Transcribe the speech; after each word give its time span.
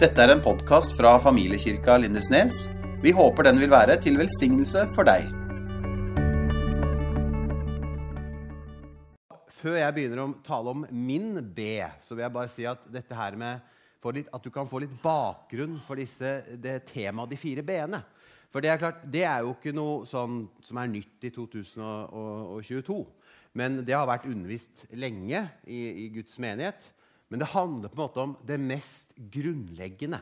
Dette 0.00 0.16
er 0.24 0.30
en 0.32 0.40
podkast 0.40 0.94
fra 0.96 1.10
familiekirka 1.20 1.98
Lindesnes. 2.00 2.70
Vi 3.02 3.10
håper 3.12 3.44
den 3.44 3.58
vil 3.60 3.68
være 3.68 3.98
til 4.00 4.14
velsignelse 4.16 4.86
for 4.94 5.04
deg. 5.04 5.26
Før 9.52 9.76
jeg 9.76 9.92
begynner 9.98 10.22
å 10.22 10.30
tale 10.46 10.72
om 10.72 10.86
min 10.88 11.34
B, 11.52 11.82
så 12.00 12.16
vil 12.16 12.24
jeg 12.24 12.32
bare 12.32 12.48
si 12.48 12.64
at 12.64 12.86
dette 12.88 13.18
her 13.18 13.36
med 13.36 13.60
litt, 14.16 14.30
at 14.32 14.40
du 14.40 14.48
kan 14.54 14.70
få 14.70 14.80
litt 14.80 14.94
bakgrunn 15.02 15.76
for 15.84 16.00
disse, 16.00 16.32
det 16.56 16.78
temaet 16.88 17.34
de 17.34 17.40
fire 17.42 17.60
b-ene. 17.68 18.00
For 18.48 18.64
det 18.64 18.70
er 18.72 18.80
klart, 18.80 19.04
det 19.04 19.26
er 19.28 19.44
jo 19.44 19.52
ikke 19.52 19.74
noe 19.76 20.08
sånn 20.08 20.46
som 20.64 20.80
er 20.80 20.88
nytt 20.94 21.28
i 21.28 21.32
2022. 21.36 22.96
Men 23.52 23.82
det 23.84 23.98
har 23.98 24.08
vært 24.08 24.24
undervist 24.32 24.86
lenge 24.96 25.44
i, 25.68 25.82
i 26.06 26.08
Guds 26.16 26.40
menighet. 26.40 26.88
Men 27.30 27.42
det 27.42 27.52
handler 27.52 27.90
på 27.90 27.96
en 27.96 28.02
måte 28.02 28.22
om 28.24 28.34
det 28.46 28.58
mest 28.58 29.14
grunnleggende. 29.30 30.18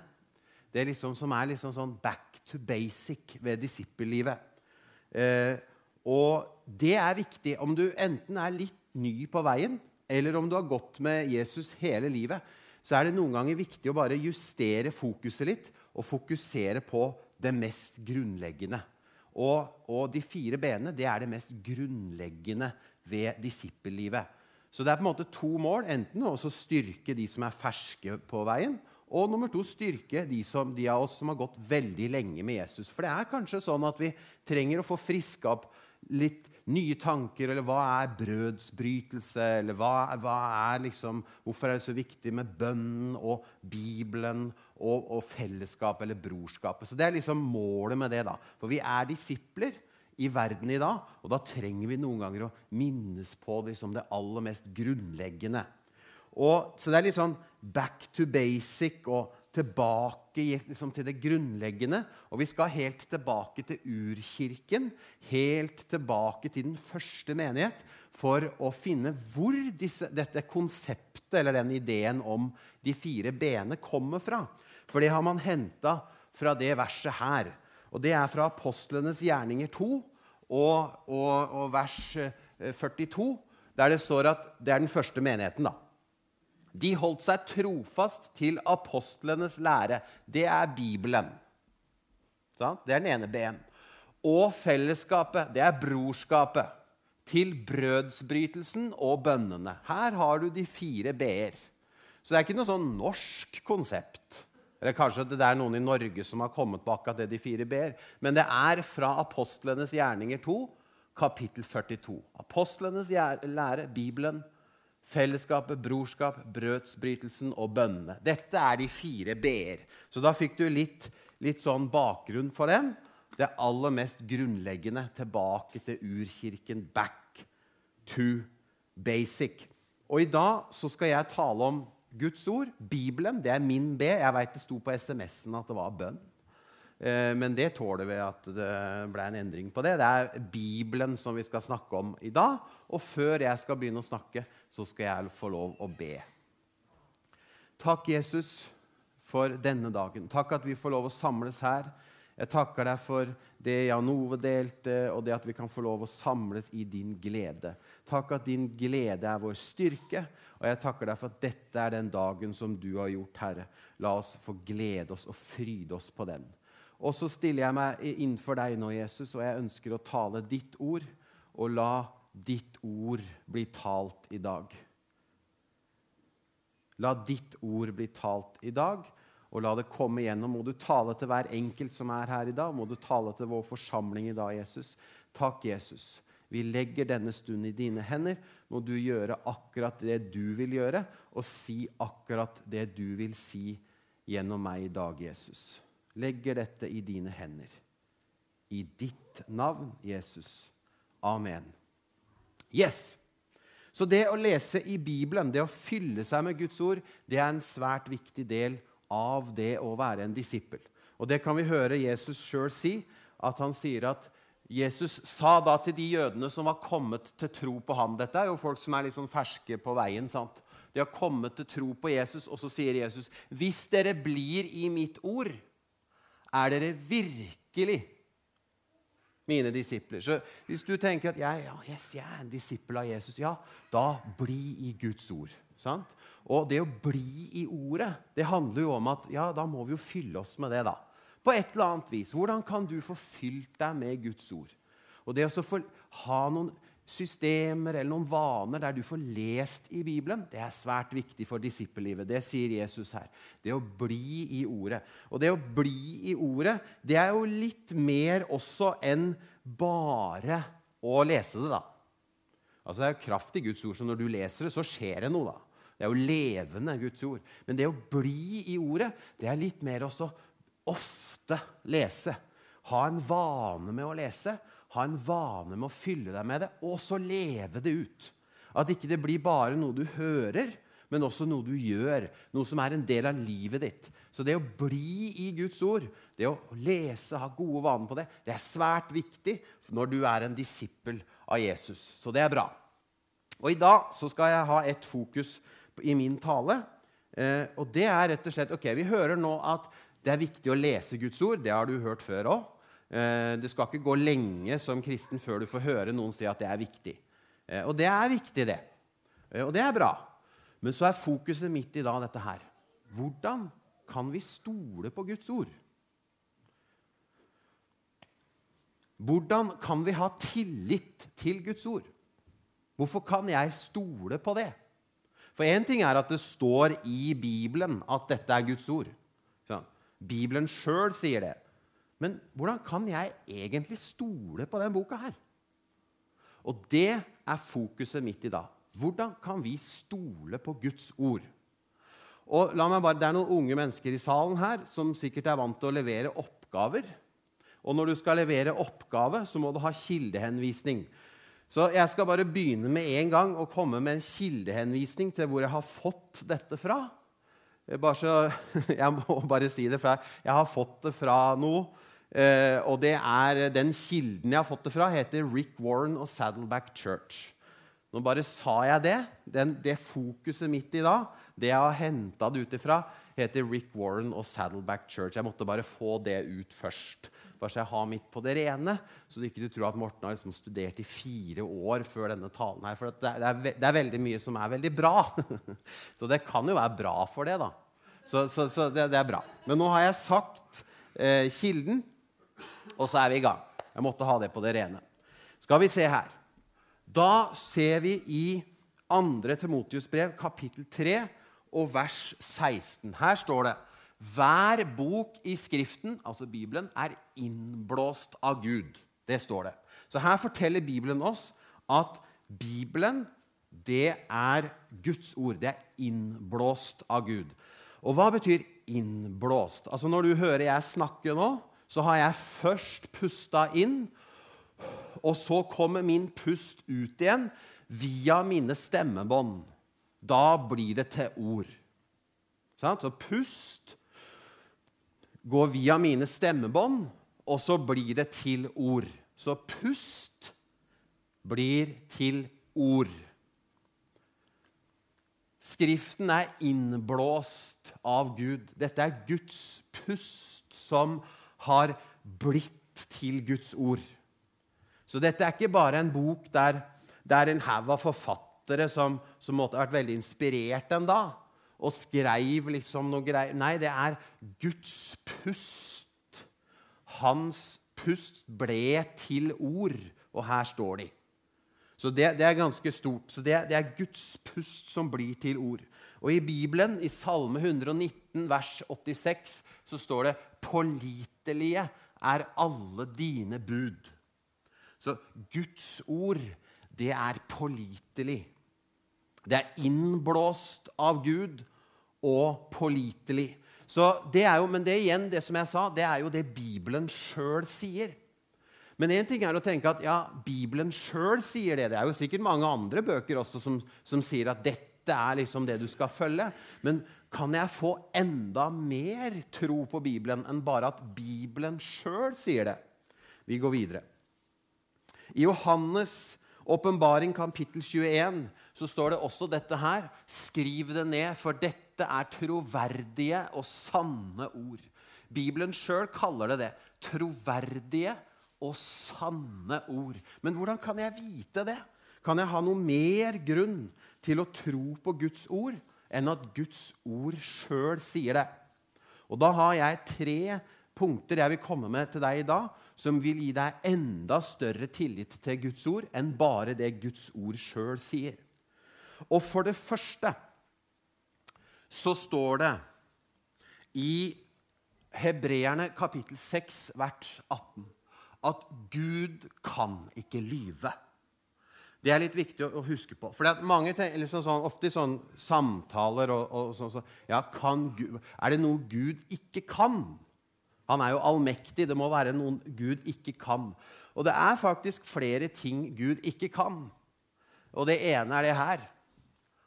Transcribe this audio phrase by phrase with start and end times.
[0.72, 4.44] Det liksom, som er liksom sånn back to basic ved disippellivet.
[5.16, 5.56] Eh,
[6.08, 9.78] og det er viktig om du enten er litt ny på veien,
[10.08, 12.44] eller om du har gått med Jesus hele livet.
[12.84, 17.08] Så er det noen ganger viktig å bare justere fokuset litt og fokusere på
[17.40, 18.80] det mest grunnleggende.
[19.38, 22.70] Og, og de fire b-ene det er det mest grunnleggende
[23.08, 24.24] ved disippellivet.
[24.70, 25.88] Så det er på en måte to mål.
[25.88, 28.76] Enten å styrke de som er ferske på veien,
[29.08, 32.60] og nummer to styrke de, som, de, av oss som har gått veldig lenge med
[32.60, 32.90] Jesus.
[32.92, 34.12] For det er kanskje sånn at vi
[34.48, 35.70] trenger å få friska opp
[36.12, 37.48] litt nye tanker.
[37.48, 39.46] Eller hva er brødsbrytelse?
[39.62, 40.36] Eller hva, hva
[40.74, 46.20] er liksom, hvorfor er det så viktig med bønnen og Bibelen og, og fellesskapet eller
[46.28, 46.90] brorskapet?
[46.90, 48.26] Så det er liksom målet med det.
[48.28, 48.36] da.
[48.60, 49.72] For vi er disipler
[50.18, 51.02] i verden i dag.
[51.22, 55.64] Og da trenger vi noen ganger å minnes på det som det aller mest grunnleggende.
[56.38, 62.02] Og, så det er litt sånn back to basic og tilbake liksom, til det grunnleggende.
[62.30, 64.90] Og vi skal helt tilbake til urkirken,
[65.30, 67.82] helt tilbake til den første menighet,
[68.18, 72.48] for å finne hvor disse, dette konseptet eller den ideen om
[72.82, 74.42] de fire b-ene kommer fra.
[74.88, 76.00] For det har man henta
[76.38, 77.50] fra det verset her.
[77.92, 79.88] Og Det er fra Apostlenes gjerninger 2
[80.48, 81.98] og, og, og vers
[82.58, 83.36] 42, eh,
[83.78, 85.68] der det står at det er den første menigheten.
[85.68, 85.74] da.
[86.78, 90.00] De holdt seg trofast til apostlenes lære.
[90.26, 91.30] Det er Bibelen.
[92.58, 93.60] Det er den ene B-en.
[94.26, 95.54] Og fellesskapet.
[95.54, 96.74] Det er brorskapet.
[97.28, 99.76] Til brødsbrytelsen og bønnene.
[99.84, 101.56] Her har du de fire b-er.
[102.22, 104.42] Så det er ikke noe sånn norsk konsept.
[104.78, 107.66] Eller kanskje det er noen i Norge som har kommet på akkurat det de fire
[107.66, 107.96] ber.
[108.22, 110.58] Men det er fra Apostlenes gjerninger 2,
[111.18, 112.14] kapittel 42.
[112.38, 114.38] Apostlenes lære, Bibelen,
[115.08, 118.18] fellesskapet, brorskap, brødsbrytelsen og bønnene.
[118.22, 119.82] Dette er de fire b-er.
[120.12, 121.08] Så da fikk du litt,
[121.42, 122.92] litt sånn bakgrunn for den.
[123.38, 126.86] Det aller mest grunnleggende tilbake til urkirken.
[126.94, 127.42] Back
[128.06, 128.42] to
[128.94, 129.66] basic.
[130.08, 134.06] Og i dag så skal jeg tale om Guds ord, Bibelen, det er min B.
[134.08, 136.16] Jeg veit det sto på SMS-en at det var bønn.
[136.98, 138.70] Eh, men det tåler vi at det
[139.12, 139.98] ble en endring på det.
[140.00, 142.58] Det er Bibelen som vi skal snakke om i dag.
[142.88, 146.16] Og før jeg skal begynne å snakke, så skal jeg få lov å be.
[147.78, 148.66] Takk, Jesus,
[149.28, 150.26] for denne dagen.
[150.32, 151.86] Takk at vi får lov å samles her.
[152.38, 153.30] Jeg takker deg for
[153.62, 157.16] det Jan Ove delte, og det at vi kan få lov å samles i din
[157.18, 157.74] glede.
[158.06, 160.22] Takk at din glede er vår styrke,
[160.58, 163.66] og jeg takker deg for at dette er den dagen som du har gjort, Herre.
[164.02, 166.46] La oss få glede oss og fryde oss på den.
[166.98, 170.74] Og så stiller jeg meg innenfor deg nå, Jesus, og jeg ønsker å tale ditt
[170.82, 171.06] ord,
[171.54, 171.92] og la
[172.32, 174.74] ditt ord bli talt i dag.
[176.98, 179.06] La ditt ord bli talt i dag,
[179.48, 180.58] og la det komme igjennom.
[180.58, 182.74] Må du tale til hver enkelt som er her i dag.
[182.74, 184.96] Må du tale til vår forsamling i dag, Jesus.
[185.38, 186.18] Takk, Jesus.
[186.48, 188.38] Vi legger denne stunden i dine hender.
[188.72, 191.04] Må du gjøre akkurat det du vil gjøre,
[191.36, 193.76] og si akkurat det du vil si
[194.28, 195.80] gjennom meg i dag, Jesus.
[196.18, 197.70] Legger dette i dine hender.
[198.72, 200.68] I ditt navn, Jesus.
[201.24, 201.64] Amen.
[202.72, 203.16] Yes!
[203.92, 207.48] Så det å lese i Bibelen, det å fylle seg med Guds ord, det er
[207.48, 208.76] en svært viktig del
[209.10, 210.80] av det å være en disippel.
[211.18, 213.00] Og Det kan vi høre Jesus sjøl si.
[213.38, 214.28] At han sier at
[214.68, 218.50] Jesus sa da til de jødene som var kommet til tro på ham Dette er
[218.50, 220.28] jo folk som er litt sånn ferske på veien.
[220.28, 220.60] sant?
[220.92, 224.88] De har kommet til tro på Jesus, og så sier Jesus, 'Hvis dere blir i
[224.88, 225.52] mitt ord,
[226.52, 228.04] er dere virkelig
[229.48, 233.06] mine disipler.' Så hvis du tenker at jeg, ja, yes, jeg er en disippel av
[233.06, 233.54] Jesus, ja,
[233.92, 235.50] da bli i Guds ord.
[235.76, 236.04] sant?
[236.44, 239.92] Og det å bli i ordet, det handler jo om at ja, da må vi
[239.92, 241.07] jo fylle oss med det, da
[241.48, 242.34] på et eller annet vis.
[242.36, 244.68] Hvordan kan du få fylt deg med Guds ord?
[245.24, 245.80] Og det å få
[246.26, 246.68] ha noen
[247.08, 251.62] systemer eller noen vaner der du får lest i Bibelen, det er svært viktig for
[251.62, 252.28] disippellivet.
[252.28, 253.30] Det sier Jesus her.
[253.64, 255.00] Det å bli i ordet.
[255.32, 259.30] Og det å bli i ordet, det er jo litt mer også enn
[259.64, 260.60] bare
[261.00, 261.80] å lese det, da.
[262.84, 265.24] Altså Det er jo kraft i Guds ord, så når du leser det, så skjer
[265.24, 265.54] det noe.
[265.54, 265.80] da.
[265.96, 267.56] Det er jo levende, Guds ord.
[267.64, 269.10] Men det å bli i ordet,
[269.40, 270.28] det er litt mer også
[270.88, 271.37] ofte
[271.88, 272.34] lese.
[272.90, 274.56] Ha en vane med å lese.
[274.96, 278.28] Ha en vane med å fylle deg med det, og så leve det ut.
[278.78, 280.72] At ikke det blir bare noe du hører,
[281.08, 282.28] men også noe du gjør.
[282.56, 284.10] Noe som er en del av livet ditt.
[284.32, 286.04] Så det å bli i Guds ord,
[286.36, 289.56] det å lese, ha gode vaner på det, det er svært viktig
[289.96, 292.00] når du er en disippel av Jesus.
[292.20, 292.68] Så det er bra.
[293.58, 295.56] Og I dag så skal jeg ha et fokus
[296.04, 296.78] i min tale.
[297.32, 299.88] Eh, og det er rett og slett Ok, vi hører nå at
[300.28, 301.62] det er viktig å lese Guds ord.
[301.64, 302.66] Det har du hørt før òg.
[303.08, 306.60] Eh, det skal ikke gå lenge som kristen før du får høre noen si at
[306.60, 307.14] det er viktig.
[307.64, 308.78] Eh, og det er viktig, det.
[309.48, 310.12] Eh, og det er bra.
[310.84, 312.60] Men så er fokuset mitt i dag dette her.
[313.16, 313.70] Hvordan
[314.08, 315.72] kan vi stole på Guds ord?
[319.18, 322.04] Hvordan kan vi ha tillit til Guds ord?
[323.00, 324.68] Hvorfor kan jeg stole på det?
[325.56, 329.08] For én ting er at det står i Bibelen at dette er Guds ord.
[330.18, 331.54] Bibelen sjøl sier det.
[332.18, 335.36] Men hvordan kan jeg egentlig stole på den boka her?
[336.66, 338.66] Og det er fokuset mitt i dag.
[338.98, 341.44] Hvordan kan vi stole på Guds ord?
[342.48, 345.60] Og la meg bare, Det er noen unge mennesker i salen her som sikkert er
[345.60, 347.04] vant til å levere oppgaver.
[347.84, 351.06] Og når du skal levere oppgave, så må du ha kildehenvisning.
[351.68, 355.62] Så jeg skal bare begynne med en gang å komme med en kildehenvisning til hvor
[355.62, 357.02] jeg har fått dette fra.
[357.96, 358.34] Bare så,
[359.00, 361.86] jeg må bare si det, for jeg har fått det fra noe
[362.28, 366.28] Uh, og det er Den kilden jeg har fått det fra, heter Rick Warren og
[366.28, 367.54] Saddleback Church.
[368.12, 369.16] Nå bare sa jeg det.
[369.48, 373.02] Den, det fokuset mitt i dag, det jeg har henta det ut ifra,
[373.38, 375.36] heter Rick Warren og Saddleback Church.
[375.36, 377.30] Jeg måtte bare få det ut først.
[377.58, 378.94] Bare så jeg har mitt på det rene,
[379.26, 382.84] så du ikke tror at Morten har liksom studert i fire år før denne talen.
[382.86, 385.26] her, For det er, det er, veldig mye som er veldig bra.
[386.18, 387.72] så det kan jo være bra for det, da.
[388.22, 389.42] Så, så, så det, det, er bra.
[389.66, 390.84] Men nå har jeg sagt
[391.18, 392.04] eh, kilden.
[392.94, 393.62] Og så er vi i gang.
[393.90, 395.02] Jeg måtte ha det på det rene.
[395.62, 396.30] Skal vi se her.
[397.08, 398.44] Da ser vi i
[399.08, 399.56] 2.
[399.58, 401.22] Timotius brev, kapittel 3
[401.72, 403.14] og vers 16.
[403.18, 403.76] Her står det
[404.18, 408.98] hver bok i Skriften, altså Bibelen, er innblåst av Gud.
[409.28, 409.74] Det står det.
[410.08, 411.52] Så her forteller Bibelen oss
[411.90, 412.18] at
[412.58, 413.26] Bibelen,
[413.70, 414.70] det er
[415.04, 415.60] Guds ord.
[415.60, 417.52] Det er innblåst av Gud.
[418.02, 419.86] Og hva betyr innblåst?
[419.92, 424.08] Altså Når du hører jeg snakke nå, så har jeg først pusta inn,
[425.22, 427.48] og så kommer min pust ut igjen
[427.88, 429.62] via mine stemmebånd.
[430.20, 431.70] Da blir det til ord.
[432.78, 433.97] Så pust
[435.48, 437.06] går via mine stemmebånd,
[437.48, 439.08] og så blir det til ord.
[439.38, 440.52] Så pust
[441.48, 443.10] blir til ord.
[445.62, 448.68] Skriften er innblåst av Gud.
[448.78, 451.18] Dette er Guds pust som
[451.68, 454.02] har blitt til Guds ord.
[455.08, 456.82] Så dette er ikke bare en bok der
[457.28, 461.47] det er en haug av forfattere som, som måtte ha vært veldig inspirert en dag
[461.78, 463.54] og skrev liksom noe greier.
[463.54, 464.18] Nei, det er
[464.62, 466.08] Guds pust.
[467.18, 469.98] Hans pust ble til ord,
[470.34, 471.08] og her står de.
[471.98, 473.30] Så det, det er ganske stort.
[473.32, 475.82] Så det, det, er Guds pust som blir til ord.
[476.22, 481.88] Og i Bibelen, i Salme 119, vers 86, så står det 'Pålitelige
[482.22, 484.10] er alle dine bud'.
[484.98, 485.16] Så
[485.54, 486.42] Guds ord,
[486.98, 488.46] det er pålitelig.
[489.48, 491.62] Det er innblåst av Gud
[492.26, 493.54] og pålitelig.
[493.88, 496.44] Så det er jo, Men det igjen, det som jeg sa, det er jo det
[496.54, 498.12] Bibelen sjøl sier.
[498.98, 501.92] Men én ting er å tenke at ja, Bibelen sjøl sier det.
[501.92, 505.64] Det er jo sikkert mange andre bøker også som, som sier at dette er liksom
[505.64, 506.50] det du skal følge.
[506.82, 507.00] Men
[507.32, 512.76] kan jeg få enda mer tro på Bibelen enn bare at Bibelen sjøl sier det?
[513.48, 514.02] Vi går videre.
[515.36, 516.37] I Johannes'
[516.68, 518.44] åpenbaring kapittel 21
[518.76, 520.08] så står det også dette her.
[520.28, 524.82] Skriv det ned, for dette er troverdige og sanne ord.
[525.32, 526.72] Bibelen sjøl kaller det det.
[527.08, 528.14] Troverdige
[528.64, 530.18] og sanne ord.
[530.42, 531.78] Men hvordan kan jeg vite det?
[532.24, 533.86] Kan jeg ha noe mer grunn
[534.24, 538.46] til å tro på Guds ord enn at Guds ord sjøl sier det.
[539.28, 540.40] Og da har jeg tre
[540.98, 542.68] punkter jeg vil komme med til deg i dag,
[542.98, 547.58] som vil gi deg enda større tillit til Guds ord enn bare det Guds ord
[547.60, 548.36] sjøl sier.
[549.30, 550.34] Og for det første
[551.88, 552.74] så står det
[553.98, 554.14] i
[555.18, 557.86] Hebreerne kapittel 6, vers 18,
[558.46, 560.92] at Gud kan ikke lyve.
[562.04, 563.32] Det er litt viktig å, huske på.
[563.34, 568.54] For mange liksom sånn, Ofte i sånne samtaler og, og sånn så, ja, Gud, Er
[568.54, 570.04] det noe Gud ikke kan?
[570.88, 571.86] Han er jo allmektig.
[571.88, 573.70] Det må være noen Gud ikke kan.
[574.16, 576.86] Og det er faktisk flere ting Gud ikke kan.
[577.76, 578.84] Og det ene er det her.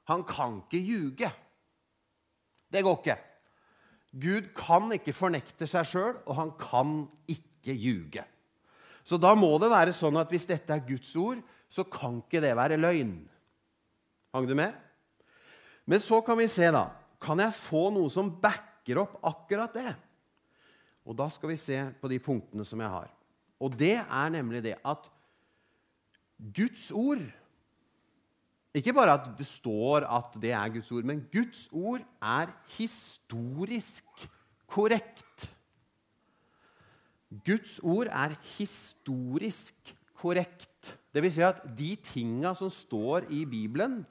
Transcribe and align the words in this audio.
Han 0.09 0.25
kan 0.27 0.59
ikke 0.63 0.81
ljuge. 0.81 1.29
Det 2.71 2.83
går 2.83 2.97
ikke. 2.99 3.17
Gud 4.11 4.49
kan 4.57 4.91
ikke 4.91 5.15
fornekte 5.15 5.67
seg 5.69 5.87
sjøl, 5.87 6.15
og 6.27 6.35
han 6.35 6.51
kan 6.59 7.05
ikke 7.31 7.75
ljuge. 7.77 8.25
Så 9.07 9.17
da 9.21 9.31
må 9.39 9.53
det 9.61 9.71
være 9.71 9.95
sånn 9.95 10.19
at 10.19 10.31
hvis 10.33 10.49
dette 10.49 10.73
er 10.75 10.83
Guds 10.83 11.13
ord, 11.19 11.39
så 11.71 11.85
kan 11.87 12.19
ikke 12.19 12.41
det 12.43 12.51
være 12.57 12.79
løgn. 12.79 13.13
Hang 14.35 14.47
du 14.47 14.55
med? 14.57 14.75
Men 15.87 16.03
så 16.03 16.19
kan 16.25 16.37
vi 16.39 16.49
se, 16.51 16.67
da. 16.71 16.89
Kan 17.21 17.39
jeg 17.39 17.55
få 17.55 17.89
noe 17.95 18.11
som 18.11 18.33
backer 18.41 18.99
opp 19.03 19.17
akkurat 19.27 19.73
det? 19.75 19.93
Og 21.05 21.17
da 21.17 21.27
skal 21.33 21.51
vi 21.51 21.59
se 21.59 21.77
på 22.01 22.09
de 22.11 22.19
punktene 22.21 22.65
som 22.67 22.81
jeg 22.83 22.93
har. 22.93 23.09
Og 23.61 23.73
det 23.77 23.95
er 24.01 24.33
nemlig 24.33 24.63
det 24.65 24.75
at 24.85 25.09
Guds 26.55 26.89
ord 26.91 27.21
Ikke 28.73 28.93
bare 28.95 29.17
at 29.19 29.25
det 29.37 29.45
står 29.45 30.05
at 30.07 30.37
det 30.41 30.53
er 30.55 30.69
Guds 30.71 30.91
ord, 30.95 31.03
men 31.03 31.25
Guds 31.33 31.65
ord 31.75 32.05
er 32.23 32.53
historisk 32.77 34.05
korrekt. 34.65 35.49
Guds 37.45 37.79
ord 37.83 38.07
er 38.07 38.37
historisk 38.57 39.91
korrekt. 40.15 40.93
Det 41.11 41.23
vil 41.23 41.33
si 41.35 41.43
at 41.43 41.59
de 41.77 41.89
tinga 41.99 42.53
som 42.55 42.71
står 42.71 43.27
i 43.27 43.43
Bibelen, 43.43 44.05